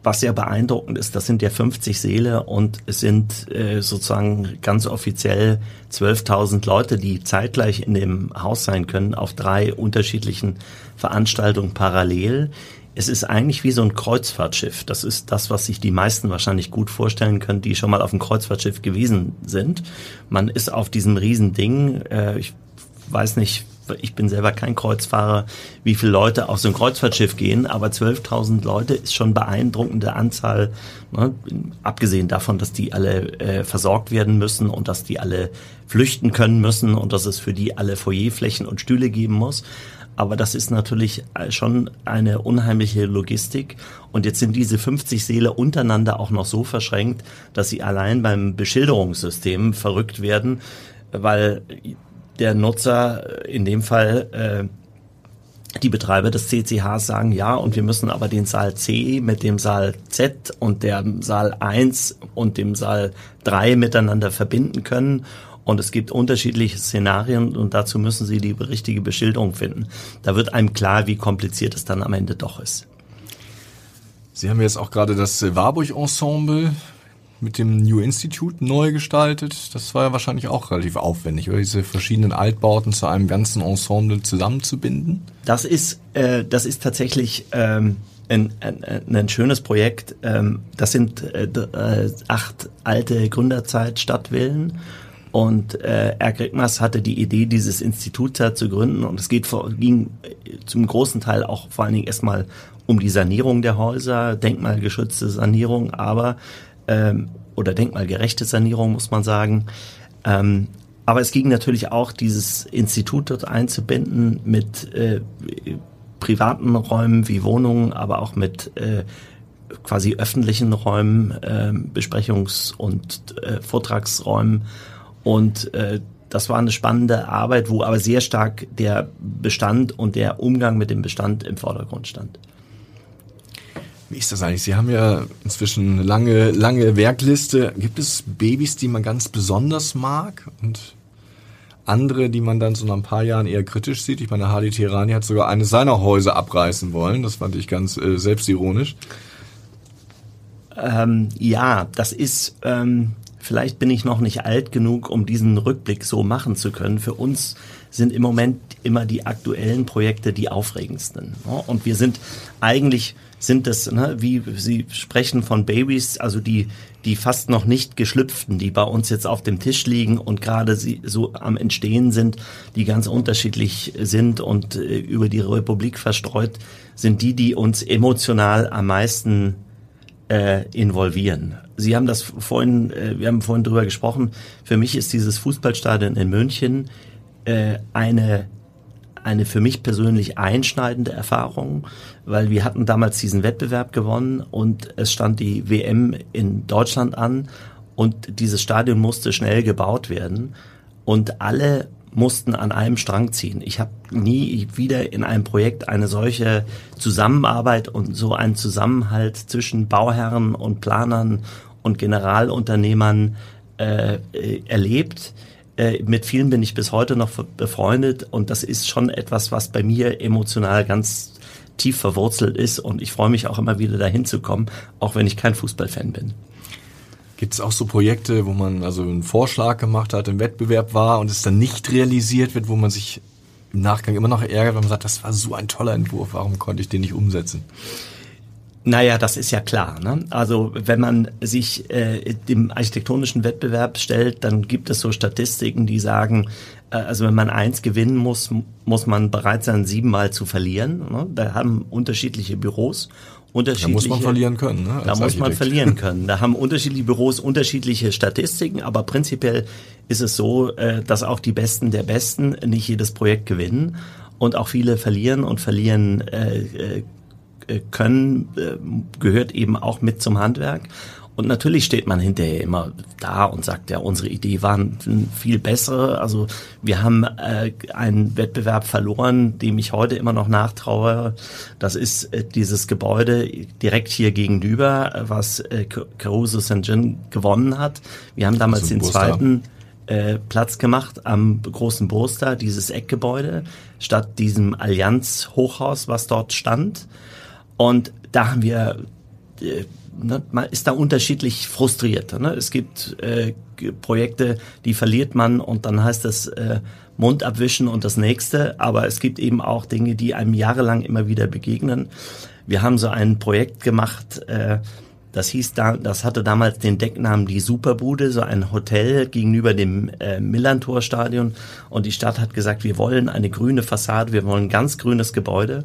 was 0.05 0.21
sehr 0.21 0.35
beeindruckend 0.35 0.99
ist, 0.99 1.17
das 1.17 1.27
sind 1.27 1.41
ja 1.41 1.49
50 1.49 1.99
Seele 1.99 2.43
und 2.43 2.79
es 2.87 3.01
sind 3.01 3.51
äh, 3.51 3.81
sozusagen 3.81 4.59
ganz 4.61 4.87
offiziell 4.87 5.61
12.000 5.91 6.67
Leute, 6.67 6.99
die 6.99 7.25
zeitgleich 7.25 7.81
in 7.87 7.95
dem 7.95 8.31
Haus 8.35 8.65
sein 8.65 8.87
können, 8.87 9.15
auf 9.15 9.33
drei 9.33 9.73
unterschiedlichen 9.73 10.57
Veranstaltungen 10.97 11.73
parallel 11.73 12.51
es 12.95 13.09
ist 13.09 13.25
eigentlich 13.25 13.65
wie 13.65 13.73
so 13.73 13.83
ein 13.83 13.95
Kreuzfahrtschiff. 13.95 14.85
Das 14.85 15.05
ist 15.05 15.33
das, 15.33 15.51
was 15.51 15.67
sich 15.67 15.81
die 15.81 15.91
meisten 15.91 16.31
wahrscheinlich 16.31 16.71
gut 16.71 16.91
vorstellen 16.91 17.41
können, 17.41 17.61
die 17.61 17.75
schon 17.75 17.91
mal 17.91 18.03
auf 18.03 18.13
einem 18.13 18.21
Kreuzfahrtschiff 18.21 18.83
gewesen 18.83 19.35
sind. 19.45 19.83
Man 20.29 20.49
ist 20.49 20.73
auf 20.73 20.91
diesem 20.91 21.17
Riesending, 21.17 22.03
äh, 22.03 22.39
ich 22.39 22.55
weiß 23.09 23.37
nicht, 23.37 23.67
ich 24.01 24.15
bin 24.15 24.29
selber 24.29 24.53
kein 24.53 24.75
Kreuzfahrer, 24.75 25.47
wie 25.83 25.95
viele 25.95 26.13
Leute 26.13 26.49
auf 26.49 26.59
so 26.59 26.69
ein 26.69 26.75
Kreuzfahrtschiff 26.75 27.37
gehen, 27.37 27.67
aber 27.67 27.89
12.000 27.89 28.65
Leute 28.65 28.95
ist 28.95 29.15
schon 29.15 29.35
beeindruckende 29.35 30.15
Anzahl, 30.15 30.73
ne? 31.13 31.35
abgesehen 31.83 32.29
davon, 32.29 32.59
dass 32.59 32.73
die 32.73 32.93
alle 32.93 33.39
äh, 33.41 33.65
versorgt 33.65 34.11
werden 34.11 34.39
müssen 34.39 34.71
und 34.71 34.89
dass 34.89 35.05
die 35.05 35.21
alle 35.21 35.51
flüchten 35.87 36.33
können 36.33 36.61
müssen 36.61 36.95
und 36.95 37.13
dass 37.13 37.27
es 37.27 37.39
für 37.39 37.53
die 37.53 37.77
alle 37.77 37.97
Foyerflächen 37.97 38.67
und 38.67 38.81
Stühle 38.81 39.11
geben 39.11 39.35
muss. 39.35 39.65
Aber 40.17 40.37
das 40.37 40.55
ist 40.55 40.71
natürlich 40.71 41.25
äh, 41.35 41.51
schon 41.51 41.91
eine 42.05 42.41
unheimliche 42.41 43.07
Logistik. 43.07 43.77
Und 44.13 44.27
jetzt 44.27 44.39
sind 44.39 44.55
diese 44.55 44.79
50 44.79 45.25
Seele 45.25 45.53
untereinander 45.53 46.21
auch 46.21 46.31
noch 46.31 46.47
so 46.47 46.65
verschränkt, 46.65 47.25
dass 47.53 47.69
sie 47.69 47.83
allein 47.83 48.23
beim 48.23 48.57
Beschilderungssystem 48.57 49.75
verrückt 49.75 50.23
werden, 50.23 50.61
weil 51.13 51.63
der 52.39 52.55
Nutzer 52.55 53.47
in 53.49 53.65
dem 53.65 53.83
Fall 53.83 54.29
äh, 54.33 54.69
die 55.83 55.89
Betreiber 55.89 56.31
des 56.31 56.49
CCHs 56.49 57.07
sagen, 57.07 57.33
ja, 57.33 57.55
und 57.55 57.75
wir 57.75 57.83
müssen 57.83 58.11
aber 58.11 58.29
den 58.29 58.47
Saal 58.47 58.75
C 58.75 59.21
mit 59.21 59.43
dem 59.43 59.59
Saal 59.59 59.95
Z 60.09 60.53
und 60.61 60.83
dem 60.83 61.23
Saal 61.23 61.57
1 61.59 62.19
und 62.35 62.59
dem 62.59 62.75
Saal 62.75 63.13
3 63.45 63.77
miteinander 63.77 64.31
verbinden 64.31 64.85
können. 64.85 65.25
Und 65.65 65.81
es 65.81 65.91
gibt 65.91 66.11
unterschiedliche 66.11 66.79
Szenarien 66.79 67.57
und 67.57 67.75
dazu 67.75 67.99
müssen 67.99 68.27
Sie 68.27 68.39
die 68.39 68.53
richtige 68.53 69.01
Beschilderung 69.01 69.55
finden. 69.55 69.87
Da 70.23 70.37
wird 70.37 70.53
einem 70.53 70.73
klar, 70.73 71.07
wie 71.07 71.17
kompliziert 71.17 71.75
es 71.75 71.85
dann 71.85 72.03
am 72.03 72.13
Ende 72.13 72.37
doch 72.37 72.61
ist. 72.61 72.87
Sie 74.33 74.51
haben 74.51 74.61
jetzt 74.61 74.77
auch 74.77 74.91
gerade 74.91 75.15
das 75.15 75.55
Warburg-Ensemble 75.55 76.73
mit 77.41 77.59
dem 77.59 77.77
New 77.77 78.01
Institute 78.01 78.65
neu 78.65 78.93
gestaltet. 78.93 79.75
Das 79.75 79.95
war 79.95 80.05
ja 80.05 80.13
wahrscheinlich 80.13 80.49
auch 80.49 80.71
relativ 80.71 80.97
aufwendig, 80.97 81.49
oder 81.49 81.59
diese 81.59 81.85
verschiedenen 81.85 82.33
Altbauten 82.33 82.93
zu 82.93 83.07
einem 83.07 83.29
ganzen 83.29 83.63
Ensemble 83.63 84.23
zusammenzubinden. 84.23 85.23
Das 85.45 85.65
ist, 85.65 86.01
äh, 86.15 86.45
das 86.45 86.67
ist 86.67 86.83
tatsächlich 86.83 87.47
ähm, 87.53 87.97
ein, 88.29 88.53
ein, 88.61 88.85
ein 89.15 89.29
schönes 89.29 89.61
Projekt. 89.61 90.17
Ähm, 90.23 90.61
das 90.77 90.93
sind 90.93 91.23
äh, 91.23 91.45
äh 91.45 92.11
acht 92.29 92.71
alte 92.83 93.29
Gründerzeit-Stadtvillen 93.29 94.81
und 95.35 95.81
äh, 95.81 96.15
Ergregmas 96.21 96.81
hatte 96.81 97.03
die 97.03 97.21
Idee, 97.21 97.47
dieses 97.47 97.81
Institut 97.81 98.39
da 98.39 98.55
zu 98.55 98.69
gründen. 98.69 99.03
Und 99.03 99.19
es 99.19 99.29
geht 99.29 99.49
vor, 99.49 99.69
ging 99.69 100.11
zum 100.65 100.87
großen 100.87 101.21
Teil 101.21 101.43
auch 101.43 101.69
vor 101.71 101.85
allen 101.85 101.95
Dingen 101.95 102.07
erstmal 102.07 102.47
um 102.87 103.01
die 103.01 103.09
Sanierung 103.09 103.61
der 103.61 103.77
Häuser, 103.77 104.37
denkmalgeschützte 104.37 105.29
Sanierung, 105.29 105.93
aber 105.93 106.37
ähm, 106.87 107.31
oder 107.57 107.75
denkmalgerechte 107.75 108.45
Sanierung, 108.45 108.93
muss 108.93 109.11
man 109.11 109.25
sagen. 109.25 109.67
Ähm, 110.23 110.69
aber 111.05 111.21
es 111.21 111.33
ging 111.33 111.49
natürlich 111.49 111.91
auch, 111.91 112.13
dieses 112.13 112.65
Institut 112.67 113.31
dort 113.31 113.49
einzubinden 113.49 114.39
mit 114.45 114.95
äh, 114.95 115.21
privaten 116.21 116.77
Räumen 116.77 117.27
wie 117.27 117.43
Wohnungen, 117.43 117.93
aber 117.93 118.23
auch 118.23 118.37
mit 118.37 118.71
äh, 118.77 119.03
quasi 119.83 120.15
öffentlichen 120.15 120.73
Räumen, 120.73 121.33
äh, 121.43 121.73
Besprechungs- 121.93 122.73
und 122.77 123.35
äh, 123.43 123.61
Vortragsräumen 123.61 124.63
und 125.25 125.73
äh, 125.75 126.01
das 126.31 126.49
war 126.49 126.59
eine 126.59 126.73
spannende 126.73 127.29
Arbeit, 127.29 127.71
wo 127.71 127.83
aber 127.83 127.99
sehr 127.99 128.21
stark 128.21 128.67
der 128.77 129.09
Bestand 129.21 129.99
und 129.99 130.17
der 130.17 130.41
Umgang 130.41 130.77
mit 130.79 130.91
dem 130.91 131.03
Bestand 131.03 131.45
im 131.45 131.57
Vordergrund 131.57 132.09
stand. 132.09 132.39
Wie 134.11 134.19
ist 134.19 134.33
das 134.33 134.43
eigentlich? 134.43 134.63
Sie 134.63 134.75
haben 134.75 134.91
ja 134.91 135.25
inzwischen 135.45 135.95
eine 135.95 136.03
lange, 136.03 136.51
lange 136.51 136.97
Werkliste. 136.97 137.73
Gibt 137.77 137.99
es 137.99 138.23
Babys, 138.27 138.77
die 138.77 138.89
man 138.89 139.03
ganz 139.03 139.29
besonders 139.29 139.95
mag 139.95 140.49
und 140.63 140.95
andere, 141.87 142.31
die 142.31 142.41
man 142.41 142.61
dann 142.61 142.75
so 142.75 142.87
nach 142.87 142.95
ein 142.95 143.03
paar 143.03 143.23
Jahren 143.23 143.47
eher 143.47 143.65
kritisch 143.65 144.03
sieht? 144.03 144.21
Ich 144.21 144.31
meine, 144.31 144.49
Harley 144.49 144.71
Tirani 144.71 145.13
hat 145.13 145.25
sogar 145.25 145.49
eines 145.49 145.71
seiner 145.71 146.01
Häuser 146.01 146.37
abreißen 146.37 146.93
wollen. 146.93 147.23
Das 147.23 147.37
fand 147.37 147.57
ich 147.57 147.67
ganz 147.67 147.97
äh, 147.97 148.17
selbstironisch. 148.17 148.97
Ähm, 150.77 151.29
ja, 151.39 151.87
das 151.95 152.13
ist, 152.13 152.57
ähm, 152.63 153.13
vielleicht 153.45 153.79
bin 153.79 153.91
ich 153.91 154.05
noch 154.05 154.21
nicht 154.21 154.45
alt 154.45 154.73
genug, 154.73 155.11
um 155.11 155.27
diesen 155.27 155.59
Rückblick 155.59 156.05
so 156.05 156.23
machen 156.23 156.57
zu 156.57 156.73
können. 156.73 156.99
Für 156.99 157.15
uns 157.15 157.57
sind 157.91 158.13
im 158.13 158.23
Moment 158.23 158.61
immer 158.83 159.05
die 159.05 159.27
aktuellen 159.27 159.85
Projekte 159.85 160.33
die 160.33 160.49
aufregendsten. 160.49 161.35
Und 161.67 161.85
wir 161.85 161.95
sind 161.95 162.19
eigentlich 162.61 163.15
sind 163.39 163.67
es, 163.67 163.93
ne, 163.93 164.17
wie 164.21 164.43
Sie 164.57 164.87
sprechen 164.89 165.43
von 165.43 165.67
Babys, 165.67 166.17
also 166.17 166.41
die, 166.41 166.69
die 167.05 167.15
fast 167.15 167.51
noch 167.51 167.67
nicht 167.67 167.95
geschlüpften, 167.95 168.59
die 168.59 168.71
bei 168.71 168.83
uns 168.83 169.11
jetzt 169.11 169.27
auf 169.27 169.43
dem 169.43 169.59
Tisch 169.59 169.85
liegen 169.85 170.17
und 170.17 170.41
gerade 170.41 170.77
sie 170.77 171.03
so 171.05 171.35
am 171.35 171.59
Entstehen 171.59 172.11
sind, 172.11 172.37
die 172.75 172.87
ganz 172.87 173.07
unterschiedlich 173.07 173.93
sind 174.01 174.41
und 174.41 174.77
äh, 174.77 174.99
über 174.99 175.29
die 175.29 175.41
Republik 175.41 175.99
verstreut, 175.99 176.59
sind 176.95 177.21
die, 177.21 177.35
die 177.35 177.55
uns 177.55 177.83
emotional 177.83 178.71
am 178.71 178.87
meisten 178.87 179.57
äh, 180.29 180.69
involvieren. 180.73 181.59
Sie 181.77 181.97
haben 181.97 182.07
das 182.07 182.23
vorhin, 182.23 182.91
äh, 182.91 183.19
wir 183.19 183.29
haben 183.29 183.43
vorhin 183.43 183.65
drüber 183.65 183.85
gesprochen. 183.85 184.31
Für 184.65 184.77
mich 184.77 184.97
ist 184.97 185.13
dieses 185.13 185.39
Fußballstadion 185.39 186.17
in 186.17 186.29
München 186.31 186.91
äh, 187.45 187.79
eine 187.93 188.47
eine 189.25 189.47
für 189.47 189.61
mich 189.61 189.83
persönlich 189.83 190.37
einschneidende 190.37 191.13
Erfahrung, 191.13 191.87
weil 192.27 192.51
wir 192.51 192.63
hatten 192.63 192.85
damals 192.85 193.19
diesen 193.19 193.43
Wettbewerb 193.43 193.93
gewonnen 193.93 194.41
und 194.41 194.93
es 194.97 195.13
stand 195.13 195.41
die 195.41 195.69
WM 195.71 196.15
in 196.33 196.67
Deutschland 196.67 197.17
an 197.17 197.49
und 197.97 198.39
dieses 198.39 198.61
Stadion 198.61 198.99
musste 198.99 199.33
schnell 199.33 199.63
gebaut 199.63 200.11
werden 200.11 200.55
und 201.07 201.41
alle 201.41 201.89
mussten 202.15 202.55
an 202.55 202.73
einem 202.73 202.97
Strang 202.97 203.33
ziehen. 203.33 203.61
Ich 203.65 203.81
habe 203.81 203.91
nie 204.11 204.69
wieder 204.75 205.13
in 205.13 205.25
einem 205.25 205.45
Projekt 205.45 205.89
eine 205.89 206.09
solche 206.09 206.65
Zusammenarbeit 206.99 207.89
und 207.89 208.17
so 208.17 208.35
einen 208.35 208.55
Zusammenhalt 208.55 209.37
zwischen 209.37 209.89
Bauherren 209.89 210.55
und 210.55 210.81
Planern 210.81 211.41
und 211.83 211.99
Generalunternehmern 211.99 213.37
äh, 213.77 214.19
erlebt 214.67 215.35
äh, 215.77 216.03
mit 216.05 216.25
vielen 216.25 216.51
bin 216.51 216.63
ich 216.63 216.75
bis 216.75 216.93
heute 216.93 217.17
noch 217.17 217.31
befreundet 217.57 218.27
und 218.31 218.51
das 218.51 218.63
ist 218.63 218.89
schon 218.89 219.11
etwas, 219.11 219.51
was 219.51 219.69
bei 219.69 219.83
mir 219.83 220.21
emotional 220.21 220.85
ganz 220.85 221.35
tief 221.77 221.97
verwurzelt 221.99 222.57
ist 222.57 222.79
und 222.79 223.03
ich 223.03 223.11
freue 223.11 223.31
mich 223.31 223.49
auch 223.49 223.59
immer 223.59 223.79
wieder 223.79 223.99
dahin 223.99 224.25
zu 224.25 224.41
kommen, 224.41 224.67
auch 225.01 225.17
wenn 225.17 225.27
ich 225.27 225.37
kein 225.37 225.55
Fußballfan 225.55 226.13
bin. 226.13 226.35
Gibt 227.37 227.55
es 227.55 227.61
auch 227.61 227.73
so 227.73 227.85
Projekte, 227.87 228.47
wo 228.47 228.53
man 228.53 228.85
also 228.85 229.03
einen 229.03 229.23
Vorschlag 229.23 229.79
gemacht 229.79 230.13
hat, 230.13 230.29
im 230.29 230.39
Wettbewerb 230.39 230.95
war 230.95 231.19
und 231.19 231.31
es 231.31 231.43
dann 231.43 231.59
nicht 231.59 231.91
realisiert 231.91 232.55
wird, 232.55 232.69
wo 232.69 232.77
man 232.77 232.91
sich 232.91 233.21
im 233.73 233.81
Nachgang 233.81 234.15
immer 234.15 234.29
noch 234.29 234.43
ärgert, 234.43 234.75
wenn 234.75 234.83
man 234.83 234.89
sagt, 234.89 235.05
das 235.05 235.25
war 235.25 235.33
so 235.33 235.55
ein 235.55 235.67
toller 235.69 235.95
Entwurf, 235.95 236.29
warum 236.33 236.59
konnte 236.59 236.81
ich 236.81 236.89
den 236.89 237.01
nicht 237.01 237.13
umsetzen? 237.13 237.65
Naja, 238.87 239.17
das 239.17 239.39
ist 239.39 239.51
ja 239.51 239.61
klar. 239.61 239.99
Ne? 240.01 240.27
Also 240.29 240.73
wenn 240.75 241.01
man 241.01 241.31
sich 241.41 241.91
äh, 241.91 242.35
dem 242.49 242.71
architektonischen 242.71 243.43
Wettbewerb 243.43 243.97
stellt, 243.97 244.45
dann 244.45 244.69
gibt 244.69 244.91
es 244.91 245.01
so 245.01 245.11
Statistiken, 245.11 245.87
die 245.87 245.99
sagen, 245.99 246.51
äh, 246.91 246.97
also 246.97 247.25
wenn 247.25 247.35
man 247.35 247.49
eins 247.49 247.81
gewinnen 247.81 248.17
muss, 248.17 248.51
muss 248.85 249.07
man 249.07 249.31
bereit 249.31 249.65
sein, 249.65 249.87
siebenmal 249.87 250.33
zu 250.33 250.45
verlieren. 250.45 250.99
Ne? 251.11 251.27
Da 251.35 251.55
haben 251.55 251.87
unterschiedliche 251.89 252.59
Büros 252.59 253.09
unterschiedliche. 253.55 253.87
Da 253.87 253.93
muss 253.95 254.09
man 254.09 254.21
verlieren 254.21 254.57
können. 254.57 254.83
Ne, 254.83 255.03
da 255.05 255.13
muss 255.13 255.21
Architekt. 255.21 255.41
man 255.41 255.53
verlieren 255.53 255.95
können. 255.97 256.27
Da 256.27 256.41
haben 256.41 256.55
unterschiedliche 256.55 257.05
Büros 257.05 257.41
unterschiedliche 257.41 258.13
Statistiken, 258.13 258.83
aber 258.83 259.05
prinzipiell 259.05 259.65
ist 260.09 260.21
es 260.21 260.37
so, 260.37 260.75
äh, 260.77 261.03
dass 261.03 261.23
auch 261.23 261.41
die 261.41 261.53
Besten 261.53 261.91
der 261.91 262.03
Besten 262.03 262.57
nicht 262.67 262.89
jedes 262.89 263.13
Projekt 263.13 263.47
gewinnen 263.47 263.97
und 264.39 264.57
auch 264.57 264.69
viele 264.69 264.97
verlieren 264.97 265.45
und 265.45 265.61
verlieren 265.61 266.21
äh, 266.29 266.59
äh 266.59 267.03
können, 267.91 268.51
gehört 269.21 269.53
eben 269.53 269.75
auch 269.75 270.03
mit 270.03 270.21
zum 270.21 270.37
Handwerk. 270.37 270.83
Und 271.37 271.49
natürlich 271.49 271.85
steht 271.85 272.07
man 272.07 272.21
hinterher 272.21 272.61
immer 272.61 272.93
da 273.19 273.45
und 273.45 273.65
sagt, 273.65 273.91
ja, 273.91 273.99
unsere 273.99 274.29
Idee 274.29 274.63
war 274.63 274.79
viel 275.35 275.59
bessere. 275.59 276.21
Also 276.21 276.47
wir 276.83 277.03
haben 277.03 277.25
äh, 277.25 277.73
einen 277.93 278.37
Wettbewerb 278.37 278.85
verloren, 278.85 279.59
dem 279.59 279.79
ich 279.79 279.93
heute 279.93 280.17
immer 280.17 280.33
noch 280.33 280.47
nachtraue. 280.47 281.35
Das 281.79 281.97
ist 281.97 282.25
äh, 282.33 282.45
dieses 282.45 282.87
Gebäude 282.87 283.49
direkt 283.83 284.09
hier 284.09 284.31
gegenüber, 284.31 285.25
was 285.27 285.61
äh, 285.61 285.87
Caruso 286.19 286.61
St. 286.61 286.81
John 286.83 287.19
gewonnen 287.31 287.79
hat. 287.79 288.01
Wir 288.37 288.47
haben 288.47 288.59
damals 288.59 288.89
den 288.89 289.03
zweiten 289.03 289.65
äh, 290.07 290.39
Platz 290.49 290.79
gemacht 290.79 291.27
am 291.27 291.63
großen 291.63 292.09
Burster, 292.09 292.57
dieses 292.57 292.91
Eckgebäude, 292.91 293.65
statt 293.99 294.39
diesem 294.39 294.75
Allianz-Hochhaus, 294.75 296.09
was 296.09 296.27
dort 296.27 296.53
stand. 296.53 297.09
Und 297.77 298.13
da 298.31 298.51
haben 298.51 298.63
wir, 298.63 298.99
äh, 299.61 299.85
ne, 300.23 300.43
man 300.51 300.67
ist 300.67 300.87
da 300.87 300.93
unterschiedlich 300.93 301.69
frustriert. 301.69 302.39
Ne? 302.39 302.55
Es 302.55 302.71
gibt 302.71 303.17
äh, 303.23 303.55
Projekte, 304.03 304.59
die 304.85 304.95
verliert 304.95 305.35
man 305.35 305.61
und 305.61 305.87
dann 305.87 306.03
heißt 306.03 306.25
das 306.25 306.47
äh, 306.47 306.81
Mund 307.17 307.43
abwischen 307.43 307.89
und 307.89 308.05
das 308.05 308.17
nächste. 308.17 308.79
Aber 308.81 309.07
es 309.07 309.21
gibt 309.21 309.39
eben 309.39 309.61
auch 309.61 309.87
Dinge, 309.87 310.15
die 310.15 310.35
einem 310.35 310.55
jahrelang 310.55 311.03
immer 311.03 311.29
wieder 311.29 311.47
begegnen. 311.47 312.09
Wir 312.67 312.83
haben 312.83 312.99
so 312.99 313.09
ein 313.09 313.39
Projekt 313.39 313.83
gemacht, 313.83 314.43
äh, 314.49 314.79
das 315.35 315.49
hieß 315.49 315.73
da, 315.75 315.97
das 315.97 316.23
hatte 316.23 316.45
damals 316.45 316.79
den 316.79 316.97
Decknamen 316.97 317.47
die 317.47 317.59
Superbude, 317.59 318.31
so 318.31 318.43
ein 318.43 318.71
Hotel 318.71 319.27
gegenüber 319.27 319.75
dem 319.75 320.09
äh, 320.21 320.39
Millantor-Stadion. 320.39 321.55
Und 321.91 322.07
die 322.07 322.13
Stadt 322.13 322.39
hat 322.39 322.55
gesagt, 322.55 322.85
wir 322.85 322.99
wollen 322.99 323.29
eine 323.29 323.51
grüne 323.51 323.83
Fassade, 323.83 324.33
wir 324.33 324.45
wollen 324.45 324.69
ganz 324.69 324.97
grünes 324.97 325.33
Gebäude. 325.33 325.83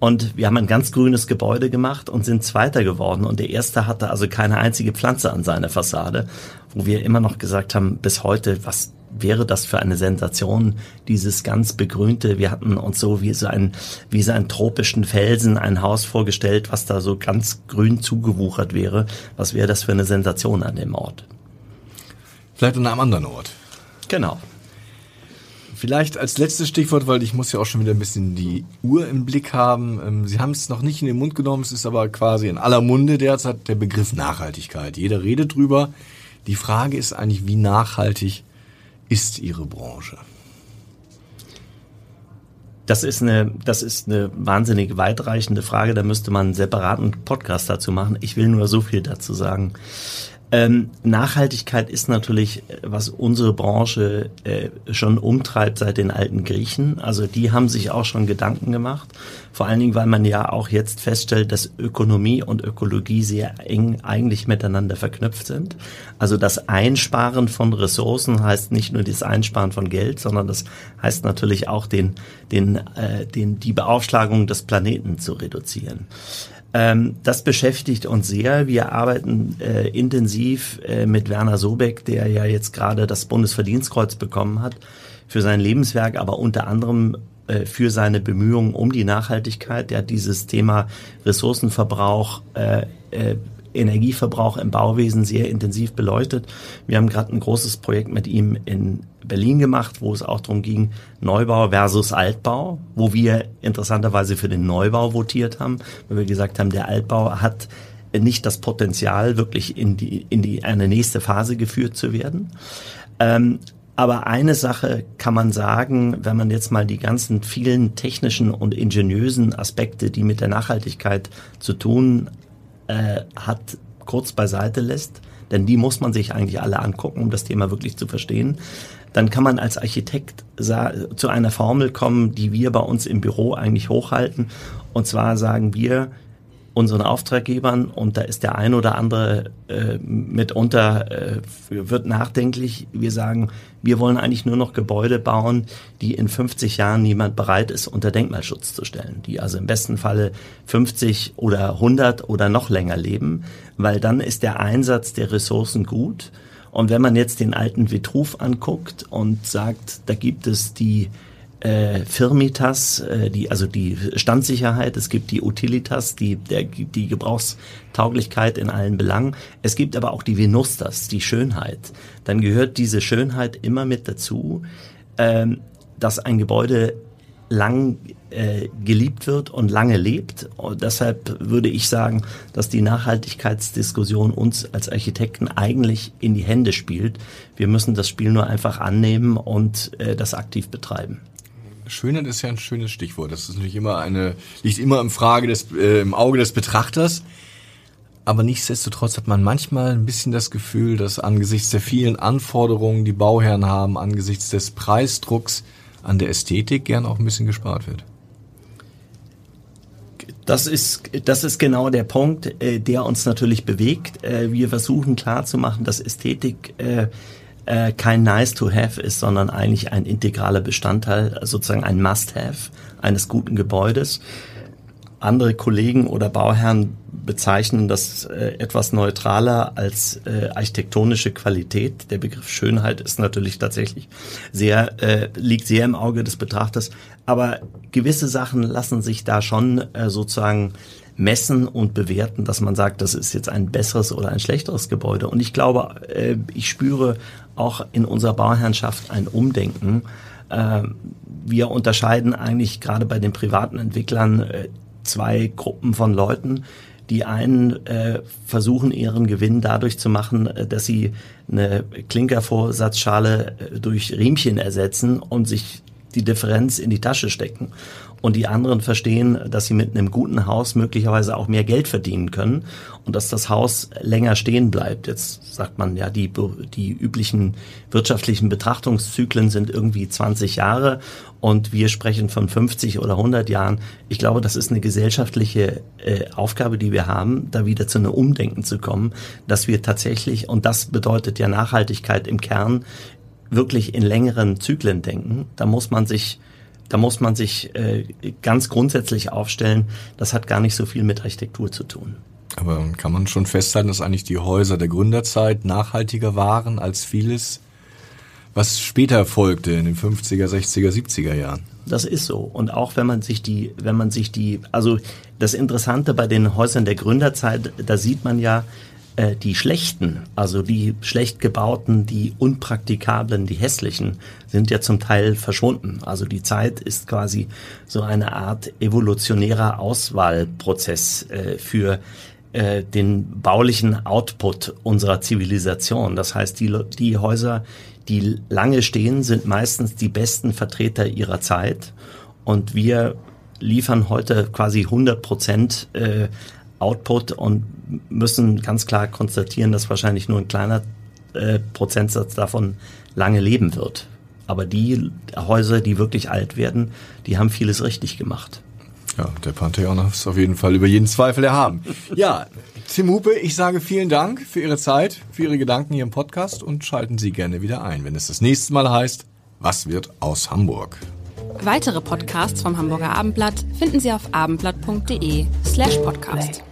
Und 0.00 0.36
wir 0.36 0.46
haben 0.46 0.56
ein 0.56 0.66
ganz 0.66 0.92
grünes 0.92 1.26
Gebäude 1.26 1.68
gemacht 1.70 2.08
und 2.08 2.24
sind 2.24 2.42
Zweiter 2.42 2.82
geworden. 2.82 3.24
Und 3.24 3.38
der 3.38 3.50
Erste 3.50 3.86
hatte 3.86 4.10
also 4.10 4.26
keine 4.28 4.56
einzige 4.56 4.92
Pflanze 4.92 5.32
an 5.32 5.44
seiner 5.44 5.68
Fassade, 5.68 6.26
wo 6.74 6.86
wir 6.86 7.04
immer 7.04 7.20
noch 7.20 7.38
gesagt 7.38 7.74
haben, 7.74 7.98
bis 7.98 8.24
heute, 8.24 8.64
was 8.64 8.92
wäre 9.10 9.44
das 9.44 9.66
für 9.66 9.78
eine 9.78 9.96
Sensation, 9.96 10.76
dieses 11.08 11.42
ganz 11.42 11.74
begrünte. 11.74 12.38
Wir 12.38 12.50
hatten 12.50 12.76
uns 12.76 12.98
so 12.98 13.20
wie 13.20 13.34
so 13.34 13.46
ein, 13.46 13.72
wie 14.08 14.22
so 14.22 14.32
einen 14.32 14.48
tropischen 14.48 15.04
Felsen 15.04 15.58
ein 15.58 15.82
Haus 15.82 16.04
vorgestellt, 16.04 16.72
was 16.72 16.86
da 16.86 17.00
so 17.00 17.18
ganz 17.18 17.62
grün 17.68 18.00
zugewuchert 18.00 18.72
wäre. 18.72 19.06
Was 19.36 19.52
wäre 19.52 19.66
das 19.66 19.82
für 19.82 19.92
eine 19.92 20.04
Sensation 20.04 20.62
an 20.62 20.76
dem 20.76 20.94
Ort? 20.94 21.24
Vielleicht 22.54 22.76
an 22.76 22.86
einem 22.86 23.00
anderen 23.00 23.26
Ort. 23.26 23.50
Genau. 24.08 24.38
Vielleicht 25.80 26.18
als 26.18 26.36
letztes 26.36 26.68
Stichwort, 26.68 27.06
weil 27.06 27.22
ich 27.22 27.32
muss 27.32 27.52
ja 27.52 27.58
auch 27.58 27.64
schon 27.64 27.80
wieder 27.80 27.92
ein 27.92 27.98
bisschen 27.98 28.34
die 28.34 28.66
Uhr 28.82 29.08
im 29.08 29.24
Blick 29.24 29.54
haben. 29.54 29.98
Ähm, 30.06 30.28
Sie 30.28 30.38
haben 30.38 30.50
es 30.50 30.68
noch 30.68 30.82
nicht 30.82 31.00
in 31.00 31.06
den 31.06 31.16
Mund 31.16 31.34
genommen, 31.34 31.62
es 31.62 31.72
ist 31.72 31.86
aber 31.86 32.06
quasi 32.10 32.48
in 32.48 32.58
aller 32.58 32.82
Munde 32.82 33.16
derzeit 33.16 33.66
der 33.66 33.76
Begriff 33.76 34.12
Nachhaltigkeit. 34.12 34.98
Jeder 34.98 35.22
redet 35.22 35.54
drüber. 35.54 35.88
Die 36.46 36.54
Frage 36.54 36.98
ist 36.98 37.14
eigentlich, 37.14 37.46
wie 37.46 37.56
nachhaltig 37.56 38.44
ist 39.08 39.38
Ihre 39.38 39.64
Branche? 39.64 40.18
Das 42.84 43.02
ist 43.02 43.22
eine, 43.22 43.50
das 43.64 43.82
ist 43.82 44.06
eine 44.06 44.30
wahnsinnig 44.34 44.98
weitreichende 44.98 45.62
Frage. 45.62 45.94
Da 45.94 46.02
müsste 46.02 46.30
man 46.30 46.48
einen 46.48 46.54
separaten 46.54 47.12
Podcast 47.24 47.70
dazu 47.70 47.90
machen. 47.90 48.18
Ich 48.20 48.36
will 48.36 48.48
nur 48.48 48.68
so 48.68 48.82
viel 48.82 49.00
dazu 49.00 49.32
sagen. 49.32 49.72
Ähm, 50.52 50.90
Nachhaltigkeit 51.04 51.88
ist 51.90 52.08
natürlich, 52.08 52.64
äh, 52.68 52.78
was 52.82 53.08
unsere 53.08 53.52
Branche 53.52 54.30
äh, 54.42 54.70
schon 54.92 55.16
umtreibt 55.16 55.78
seit 55.78 55.96
den 55.96 56.10
alten 56.10 56.42
Griechen. 56.42 56.98
Also 56.98 57.28
die 57.28 57.52
haben 57.52 57.68
sich 57.68 57.92
auch 57.92 58.04
schon 58.04 58.26
Gedanken 58.26 58.72
gemacht. 58.72 59.08
Vor 59.52 59.66
allen 59.66 59.78
Dingen, 59.78 59.94
weil 59.94 60.06
man 60.06 60.24
ja 60.24 60.50
auch 60.50 60.68
jetzt 60.68 61.00
feststellt, 61.00 61.52
dass 61.52 61.70
Ökonomie 61.78 62.42
und 62.42 62.64
Ökologie 62.64 63.22
sehr 63.22 63.54
eng 63.70 64.00
eigentlich 64.02 64.48
miteinander 64.48 64.96
verknüpft 64.96 65.46
sind. 65.46 65.76
Also 66.18 66.36
das 66.36 66.68
Einsparen 66.68 67.46
von 67.46 67.72
Ressourcen 67.72 68.42
heißt 68.42 68.72
nicht 68.72 68.92
nur 68.92 69.04
das 69.04 69.22
Einsparen 69.22 69.70
von 69.70 69.88
Geld, 69.88 70.18
sondern 70.18 70.48
das 70.48 70.64
heißt 71.00 71.24
natürlich 71.24 71.68
auch 71.68 71.86
den, 71.86 72.16
den, 72.50 72.76
äh, 72.96 73.24
den, 73.26 73.60
die 73.60 73.72
Beaufschlagung 73.72 74.48
des 74.48 74.62
Planeten 74.62 75.18
zu 75.18 75.34
reduzieren. 75.34 76.06
Ähm, 76.72 77.16
das 77.22 77.42
beschäftigt 77.42 78.06
uns 78.06 78.28
sehr. 78.28 78.66
Wir 78.66 78.92
arbeiten 78.92 79.56
äh, 79.60 79.88
intensiv 79.88 80.80
äh, 80.86 81.06
mit 81.06 81.28
Werner 81.28 81.58
Sobeck, 81.58 82.04
der 82.04 82.28
ja 82.28 82.44
jetzt 82.44 82.72
gerade 82.72 83.06
das 83.06 83.24
Bundesverdienstkreuz 83.24 84.14
bekommen 84.14 84.62
hat 84.62 84.76
für 85.26 85.42
sein 85.42 85.60
Lebenswerk, 85.60 86.16
aber 86.16 86.38
unter 86.38 86.66
anderem 86.68 87.16
äh, 87.48 87.66
für 87.66 87.90
seine 87.90 88.20
Bemühungen 88.20 88.74
um 88.74 88.92
die 88.92 89.04
Nachhaltigkeit. 89.04 89.90
Der 89.90 89.98
hat 89.98 90.10
dieses 90.10 90.46
Thema 90.46 90.86
Ressourcenverbrauch 91.26 92.42
äh, 92.54 92.86
äh, 93.10 93.36
Energieverbrauch 93.74 94.56
im 94.56 94.70
Bauwesen 94.70 95.24
sehr 95.24 95.48
intensiv 95.48 95.92
beleuchtet. 95.92 96.46
Wir 96.86 96.96
haben 96.96 97.08
gerade 97.08 97.32
ein 97.32 97.40
großes 97.40 97.78
Projekt 97.78 98.10
mit 98.10 98.26
ihm 98.26 98.56
in 98.64 99.00
Berlin 99.24 99.58
gemacht, 99.58 100.00
wo 100.00 100.12
es 100.12 100.22
auch 100.22 100.40
darum 100.40 100.62
ging, 100.62 100.90
Neubau 101.20 101.70
versus 101.70 102.12
Altbau, 102.12 102.78
wo 102.94 103.12
wir 103.12 103.46
interessanterweise 103.60 104.36
für 104.36 104.48
den 104.48 104.66
Neubau 104.66 105.14
votiert 105.14 105.60
haben, 105.60 105.78
weil 106.08 106.18
wir 106.18 106.24
gesagt 106.24 106.58
haben, 106.58 106.70
der 106.70 106.88
Altbau 106.88 107.40
hat 107.40 107.68
nicht 108.18 108.44
das 108.44 108.58
Potenzial, 108.58 109.36
wirklich 109.36 109.76
in 109.76 109.96
die, 109.96 110.26
in 110.30 110.42
die, 110.42 110.64
eine 110.64 110.88
nächste 110.88 111.20
Phase 111.20 111.56
geführt 111.56 111.96
zu 111.96 112.12
werden. 112.12 112.50
Ähm, 113.20 113.60
aber 114.00 114.26
eine 114.26 114.54
Sache 114.54 115.04
kann 115.18 115.34
man 115.34 115.52
sagen, 115.52 116.16
wenn 116.22 116.36
man 116.36 116.50
jetzt 116.50 116.72
mal 116.72 116.86
die 116.86 116.96
ganzen 116.96 117.42
vielen 117.42 117.96
technischen 117.96 118.50
und 118.50 118.72
ingeniösen 118.72 119.54
Aspekte, 119.54 120.10
die 120.10 120.24
mit 120.24 120.40
der 120.40 120.48
Nachhaltigkeit 120.48 121.28
zu 121.58 121.74
tun 121.74 122.30
äh, 122.90 123.24
hat, 123.36 123.78
kurz 124.04 124.32
beiseite 124.32 124.80
lässt, 124.80 125.20
denn 125.50 125.66
die 125.66 125.76
muss 125.76 126.00
man 126.00 126.12
sich 126.12 126.34
eigentlich 126.34 126.60
alle 126.60 126.80
angucken, 126.80 127.22
um 127.22 127.30
das 127.30 127.44
Thema 127.44 127.70
wirklich 127.70 127.96
zu 127.96 128.06
verstehen, 128.06 128.58
dann 129.12 129.30
kann 129.30 129.44
man 129.44 129.58
als 129.58 129.76
Architekt 129.76 130.44
zu 130.56 131.28
einer 131.28 131.50
Formel 131.50 131.90
kommen, 131.90 132.32
die 132.34 132.52
wir 132.52 132.70
bei 132.70 132.80
uns 132.80 133.06
im 133.06 133.20
Büro 133.20 133.54
eigentlich 133.54 133.88
hochhalten. 133.88 134.46
Und 134.92 135.06
zwar 135.06 135.36
sagen 135.36 135.74
wir, 135.74 136.10
unseren 136.74 137.02
Auftraggebern 137.02 137.86
und 137.86 138.16
da 138.16 138.22
ist 138.22 138.42
der 138.42 138.56
ein 138.56 138.74
oder 138.74 138.94
andere 138.94 139.50
äh, 139.68 139.98
mitunter 139.98 141.10
äh, 141.10 141.40
wird 141.68 142.06
nachdenklich. 142.06 142.86
Wir 142.92 143.10
sagen, 143.10 143.48
wir 143.82 143.98
wollen 143.98 144.16
eigentlich 144.16 144.44
nur 144.44 144.56
noch 144.56 144.72
Gebäude 144.72 145.18
bauen, 145.18 145.66
die 146.00 146.14
in 146.14 146.28
50 146.28 146.76
Jahren 146.76 147.02
niemand 147.02 147.36
bereit 147.36 147.70
ist, 147.70 147.86
unter 147.86 148.10
Denkmalschutz 148.10 148.74
zu 148.74 148.84
stellen, 148.84 149.22
die 149.26 149.40
also 149.40 149.58
im 149.58 149.66
besten 149.66 149.96
Falle 149.96 150.32
50 150.66 151.34
oder 151.36 151.74
100 151.74 152.28
oder 152.28 152.48
noch 152.48 152.70
länger 152.70 152.96
leben, 152.96 153.44
weil 153.76 154.00
dann 154.00 154.20
ist 154.20 154.42
der 154.42 154.60
Einsatz 154.60 155.12
der 155.12 155.32
Ressourcen 155.32 155.84
gut. 155.84 156.30
Und 156.70 156.90
wenn 156.90 157.02
man 157.02 157.16
jetzt 157.16 157.40
den 157.40 157.54
alten 157.54 157.90
Vitruv 157.90 158.36
anguckt 158.38 159.04
und 159.10 159.46
sagt, 159.46 160.02
da 160.06 160.14
gibt 160.14 160.46
es 160.46 160.72
die 160.74 161.08
äh, 161.60 162.00
Firmitas, 162.06 163.00
äh, 163.00 163.30
die, 163.30 163.50
also 163.50 163.66
die 163.66 163.96
Standsicherheit, 164.16 164.96
es 164.96 165.08
gibt 165.08 165.30
die 165.30 165.42
Utilitas, 165.42 166.16
die, 166.16 166.36
der, 166.36 166.64
die 166.64 167.06
Gebrauchstauglichkeit 167.06 168.58
in 168.58 168.70
allen 168.70 168.96
Belangen. 168.96 169.36
Es 169.62 169.76
gibt 169.76 169.96
aber 169.96 170.12
auch 170.12 170.22
die 170.22 170.38
Venustas, 170.38 171.08
die 171.08 171.20
Schönheit. 171.20 171.92
Dann 172.24 172.40
gehört 172.40 172.78
diese 172.78 173.00
Schönheit 173.00 173.58
immer 173.62 173.84
mit 173.84 174.08
dazu, 174.08 174.62
ähm, 175.18 175.60
dass 175.98 176.18
ein 176.18 176.38
Gebäude 176.38 176.94
lang 177.50 177.98
äh, 178.30 178.68
geliebt 178.84 179.26
wird 179.26 179.50
und 179.50 179.70
lange 179.70 179.96
lebt. 179.96 180.48
Und 180.56 180.82
deshalb 180.82 181.36
würde 181.40 181.68
ich 181.68 181.88
sagen, 181.88 182.22
dass 182.52 182.68
die 182.68 182.80
Nachhaltigkeitsdiskussion 182.80 184.30
uns 184.30 184.72
als 184.72 184.88
Architekten 184.88 185.48
eigentlich 185.48 186.12
in 186.20 186.34
die 186.34 186.42
Hände 186.44 186.72
spielt. 186.72 187.18
Wir 187.56 187.66
müssen 187.66 187.94
das 187.94 188.08
Spiel 188.08 188.30
nur 188.30 188.46
einfach 188.46 188.78
annehmen 188.78 189.36
und 189.36 189.90
äh, 189.98 190.14
das 190.14 190.32
aktiv 190.32 190.68
betreiben. 190.68 191.20
Schönheit 191.90 192.26
ist 192.26 192.42
ja 192.42 192.48
ein 192.48 192.58
schönes 192.58 192.90
Stichwort. 192.90 193.32
Das 193.32 193.48
ist 193.48 193.56
natürlich 193.56 193.76
immer 193.76 193.98
eine, 193.98 194.34
liegt 194.62 194.78
immer 194.78 195.00
im 195.00 195.10
Frage 195.10 195.46
des, 195.46 195.66
äh, 195.72 196.00
im 196.00 196.14
Auge 196.14 196.38
des 196.38 196.52
Betrachters. 196.52 197.22
Aber 198.24 198.42
nichtsdestotrotz 198.42 199.16
hat 199.16 199.26
man 199.26 199.42
manchmal 199.42 199.92
ein 199.92 200.06
bisschen 200.06 200.30
das 200.30 200.50
Gefühl, 200.50 200.96
dass 200.96 201.18
angesichts 201.18 201.70
der 201.70 201.80
vielen 201.80 202.16
Anforderungen, 202.16 203.04
die 203.04 203.12
Bauherren 203.12 203.66
haben, 203.66 203.98
angesichts 203.98 204.50
des 204.50 204.70
Preisdrucks 204.70 205.64
an 206.02 206.18
der 206.18 206.28
Ästhetik 206.28 206.84
gern 206.84 207.06
auch 207.06 207.18
ein 207.18 207.24
bisschen 207.24 207.46
gespart 207.46 207.86
wird. 207.86 208.04
Das 210.46 210.66
ist, 210.66 211.02
das 211.24 211.44
ist 211.44 211.58
genau 211.58 211.90
der 211.90 212.04
Punkt, 212.04 212.62
äh, 212.62 212.80
der 212.80 213.04
uns 213.04 213.24
natürlich 213.24 213.64
bewegt. 213.64 214.24
Äh, 214.24 214.52
wir 214.52 214.68
versuchen 214.68 215.16
klarzumachen, 215.16 215.84
dass 215.84 216.00
Ästhetik 216.00 216.74
äh, 216.78 217.06
äh, 217.66 217.92
kein 217.92 218.22
Nice 218.22 218.54
to 218.54 218.70
Have 218.70 219.00
ist, 219.00 219.20
sondern 219.20 219.50
eigentlich 219.50 219.92
ein 219.92 220.06
integraler 220.06 220.60
Bestandteil, 220.60 221.38
sozusagen 221.42 221.84
ein 221.84 222.02
Must-Have 222.02 222.70
eines 223.00 223.28
guten 223.28 223.56
Gebäudes. 223.56 224.20
Andere 225.20 225.52
Kollegen 225.52 226.06
oder 226.06 226.30
Bauherren 226.30 226.96
bezeichnen 227.12 227.88
das 227.88 228.24
äh, 228.24 228.56
etwas 228.58 228.92
neutraler 228.92 229.72
als 229.76 230.20
äh, 230.24 230.48
architektonische 230.54 231.30
Qualität. 231.30 232.10
Der 232.10 232.16
Begriff 232.16 232.48
Schönheit 232.48 233.02
ist 233.02 233.18
natürlich 233.18 233.58
tatsächlich 233.58 234.08
sehr, 234.50 235.02
äh, 235.02 235.28
liegt 235.36 235.66
sehr 235.66 235.84
im 235.84 235.94
Auge 235.94 236.24
des 236.24 236.36
Betrachters. 236.36 236.90
Aber 237.26 237.60
gewisse 237.92 238.28
Sachen 238.28 238.62
lassen 238.62 239.02
sich 239.02 239.22
da 239.22 239.42
schon 239.42 239.84
äh, 239.92 240.08
sozusagen 240.08 240.72
messen 241.20 241.68
und 241.68 241.92
bewerten, 241.92 242.44
dass 242.44 242.60
man 242.62 242.74
sagt, 242.74 243.02
das 243.02 243.14
ist 243.14 243.34
jetzt 243.34 243.50
ein 243.50 243.70
besseres 243.70 244.10
oder 244.10 244.30
ein 244.30 244.40
schlechteres 244.40 244.88
Gebäude. 244.88 245.28
Und 245.28 245.38
ich 245.40 245.52
glaube, 245.52 246.08
äh, 246.08 246.36
ich 246.54 246.68
spüre 246.68 247.16
auch 247.56 247.86
in 247.92 248.06
unserer 248.06 248.32
Bauherrschaft 248.32 249.10
ein 249.10 249.28
Umdenken. 249.28 250.02
Äh, 250.48 250.82
wir 251.44 251.70
unterscheiden 251.70 252.34
eigentlich 252.34 252.80
gerade 252.80 253.04
bei 253.04 253.18
den 253.18 253.32
privaten 253.32 253.78
Entwicklern 253.78 254.40
äh, 254.40 254.68
zwei 255.02 255.52
Gruppen 255.54 255.92
von 255.92 256.14
Leuten. 256.14 256.64
Die 257.10 257.24
einen 257.26 257.84
äh, 257.86 258.20
versuchen 258.46 258.90
ihren 258.90 259.26
Gewinn 259.26 259.60
dadurch 259.60 259.98
zu 259.98 260.08
machen, 260.08 260.46
äh, 260.46 260.66
dass 260.66 260.86
sie 260.86 261.12
eine 261.52 261.84
Klinkervorsatzschale 262.08 263.56
durch 263.78 264.12
Riemchen 264.12 264.56
ersetzen 264.56 265.20
und 265.20 265.46
sich 265.46 265.82
die 266.14 266.24
Differenz 266.24 266.78
in 266.78 266.90
die 266.90 267.00
Tasche 267.00 267.30
stecken 267.30 267.72
und 268.20 268.36
die 268.36 268.46
anderen 268.46 268.80
verstehen, 268.80 269.38
dass 269.48 269.66
sie 269.66 269.74
mit 269.74 269.96
einem 269.96 270.10
guten 270.10 270.46
Haus 270.46 270.74
möglicherweise 270.74 271.36
auch 271.36 271.48
mehr 271.48 271.64
Geld 271.64 271.88
verdienen 271.88 272.30
können 272.30 272.64
und 273.04 273.16
dass 273.16 273.28
das 273.28 273.48
Haus 273.48 273.90
länger 274.00 274.36
stehen 274.36 274.70
bleibt. 274.70 275.06
Jetzt 275.06 275.54
sagt 275.54 275.78
man 275.78 275.96
ja, 275.96 276.10
die, 276.10 276.30
die 276.74 276.92
üblichen 276.92 277.54
wirtschaftlichen 277.90 278.48
Betrachtungszyklen 278.48 279.50
sind 279.50 279.70
irgendwie 279.70 280.08
20 280.08 280.56
Jahre 280.56 281.00
und 281.40 281.72
wir 281.72 281.88
sprechen 281.88 282.28
von 282.28 282.48
50 282.48 282.98
oder 282.98 283.16
100 283.16 283.48
Jahren. 283.48 283.80
Ich 284.08 284.18
glaube, 284.18 284.40
das 284.40 284.56
ist 284.56 284.70
eine 284.70 284.80
gesellschaftliche 284.80 285.82
äh, 285.98 286.30
Aufgabe, 286.34 286.76
die 286.76 286.92
wir 286.92 287.06
haben, 287.06 287.50
da 287.50 287.64
wieder 287.64 287.86
zu 287.86 287.98
einem 287.98 288.12
Umdenken 288.12 288.62
zu 288.62 288.78
kommen, 288.78 289.12
dass 289.48 289.66
wir 289.66 289.82
tatsächlich, 289.82 290.48
und 290.48 290.66
das 290.66 290.86
bedeutet 290.86 291.38
ja 291.38 291.48
Nachhaltigkeit 291.48 292.28
im 292.28 292.40
Kern, 292.40 292.84
wirklich 293.50 293.94
in 293.94 294.02
längeren 294.02 294.60
Zyklen 294.60 295.02
denken. 295.02 295.46
Da 295.56 295.66
muss 295.66 295.90
man 295.90 296.06
sich 296.06 296.38
da 296.90 296.98
muss 296.98 297.20
man 297.20 297.34
sich 297.34 297.74
äh, 297.74 298.04
ganz 298.42 298.68
grundsätzlich 298.68 299.32
aufstellen, 299.32 299.86
das 300.18 300.34
hat 300.34 300.46
gar 300.46 300.60
nicht 300.60 300.74
so 300.74 300.84
viel 300.84 301.04
mit 301.04 301.22
Architektur 301.22 301.72
zu 301.72 301.84
tun. 301.84 302.16
Aber 302.56 302.84
kann 302.96 303.12
man 303.12 303.26
schon 303.26 303.46
festhalten, 303.46 303.88
dass 303.88 304.00
eigentlich 304.00 304.24
die 304.24 304.38
Häuser 304.38 304.76
der 304.76 304.88
Gründerzeit 304.88 305.64
nachhaltiger 305.64 306.34
waren 306.34 306.78
als 306.78 307.04
vieles, 307.04 307.60
was 308.52 308.80
später 308.80 309.24
folgte 309.24 309.70
in 309.70 309.84
den 309.84 309.96
50er, 309.96 310.46
60er, 310.46 310.90
70er 310.90 311.34
Jahren? 311.34 311.62
Das 311.86 312.04
ist 312.04 312.26
so. 312.26 312.38
Und 312.38 312.74
auch 312.74 312.96
wenn 312.96 313.06
man 313.06 313.22
sich 313.22 313.42
die, 313.42 313.72
wenn 313.80 313.96
man 313.96 314.10
sich 314.10 314.32
die, 314.32 314.60
also 314.72 314.98
das 315.38 315.54
Interessante 315.54 316.12
bei 316.12 316.26
den 316.26 316.56
Häusern 316.56 316.84
der 316.84 316.96
Gründerzeit, 316.96 317.72
da 317.84 317.96
sieht 317.96 318.24
man 318.24 318.40
ja, 318.40 318.64
äh, 319.16 319.36
die 319.36 319.54
schlechten, 319.54 320.24
also 320.36 320.62
die 320.62 320.94
schlecht 321.00 321.40
gebauten, 321.40 322.06
die 322.06 322.34
unpraktikablen, 322.38 323.46
die 323.46 323.54
hässlichen, 323.54 324.18
sind 324.46 324.70
ja 324.70 324.80
zum 324.80 325.00
Teil 325.00 325.34
verschwunden. 325.34 326.00
Also 326.04 326.24
die 326.24 326.42
Zeit 326.42 326.80
ist 326.80 327.06
quasi 327.06 327.48
so 327.86 328.02
eine 328.02 328.32
Art 328.32 328.72
evolutionärer 328.80 329.78
Auswahlprozess 329.80 331.28
äh, 331.30 331.58
für 331.58 332.00
äh, 332.52 332.82
den 332.82 333.40
baulichen 333.40 334.06
Output 334.06 334.74
unserer 334.82 335.20
Zivilisation. 335.20 336.16
Das 336.16 336.34
heißt, 336.34 336.58
die, 336.58 336.76
die 336.98 337.16
Häuser, 337.16 337.64
die 338.08 338.38
lange 338.48 338.82
stehen, 338.82 339.22
sind 339.22 339.46
meistens 339.46 339.94
die 339.94 340.08
besten 340.08 340.52
Vertreter 340.52 341.06
ihrer 341.06 341.40
Zeit. 341.40 341.92
Und 342.44 342.74
wir 342.74 343.16
liefern 343.60 344.08
heute 344.08 344.48
quasi 344.52 344.80
100 344.80 345.22
Prozent 345.22 345.88
äh, 345.92 346.28
Output 346.80 347.32
und 347.32 347.64
müssen 348.10 348.60
ganz 348.62 348.86
klar 348.86 349.06
konstatieren, 349.06 349.70
dass 349.70 349.88
wahrscheinlich 349.88 350.28
nur 350.28 350.38
ein 350.38 350.48
kleiner 350.48 350.82
äh, 351.34 351.60
Prozentsatz 351.72 352.34
davon 352.34 352.74
lange 353.14 353.40
leben 353.40 353.76
wird. 353.76 354.06
Aber 354.46 354.66
die 354.66 355.10
Häuser, 355.36 355.80
die 355.80 355.98
wirklich 355.98 356.30
alt 356.30 356.56
werden, 356.56 356.90
die 357.26 357.38
haben 357.38 357.50
vieles 357.50 357.84
richtig 357.84 358.18
gemacht. 358.18 358.62
Ja, 359.16 359.28
der 359.44 359.52
Pantheon 359.52 359.98
ist 360.08 360.26
auf 360.26 360.36
jeden 360.36 360.56
Fall 360.56 360.74
über 360.74 360.86
jeden 360.86 361.06
Zweifel 361.06 361.44
erhaben. 361.44 361.82
ja, 362.14 362.46
Tim 362.88 363.10
Hupe, 363.10 363.34
ich 363.34 363.54
sage 363.54 363.80
vielen 363.80 364.08
Dank 364.08 364.40
für 364.40 364.60
Ihre 364.60 364.76
Zeit, 364.76 365.20
für 365.30 365.44
Ihre 365.44 365.58
Gedanken 365.58 365.94
hier 365.94 366.02
im 366.02 366.10
Podcast 366.10 366.62
und 366.62 366.84
schalten 366.84 367.18
Sie 367.18 367.30
gerne 367.30 367.62
wieder 367.62 367.84
ein, 367.84 368.04
wenn 368.04 368.16
es 368.16 368.28
das 368.28 368.40
nächste 368.40 368.72
Mal 368.72 368.90
heißt, 368.90 369.26
was 369.60 369.88
wird 369.88 370.10
aus 370.20 370.50
Hamburg? 370.50 370.98
Weitere 371.62 372.00
Podcasts 372.00 372.62
vom 372.62 372.78
Hamburger 372.78 373.14
Abendblatt 373.14 373.64
finden 373.78 374.00
Sie 374.00 374.10
auf 374.10 374.22
abendblatt.de 374.32 375.46
slash 375.64 375.98
podcast. 375.98 376.69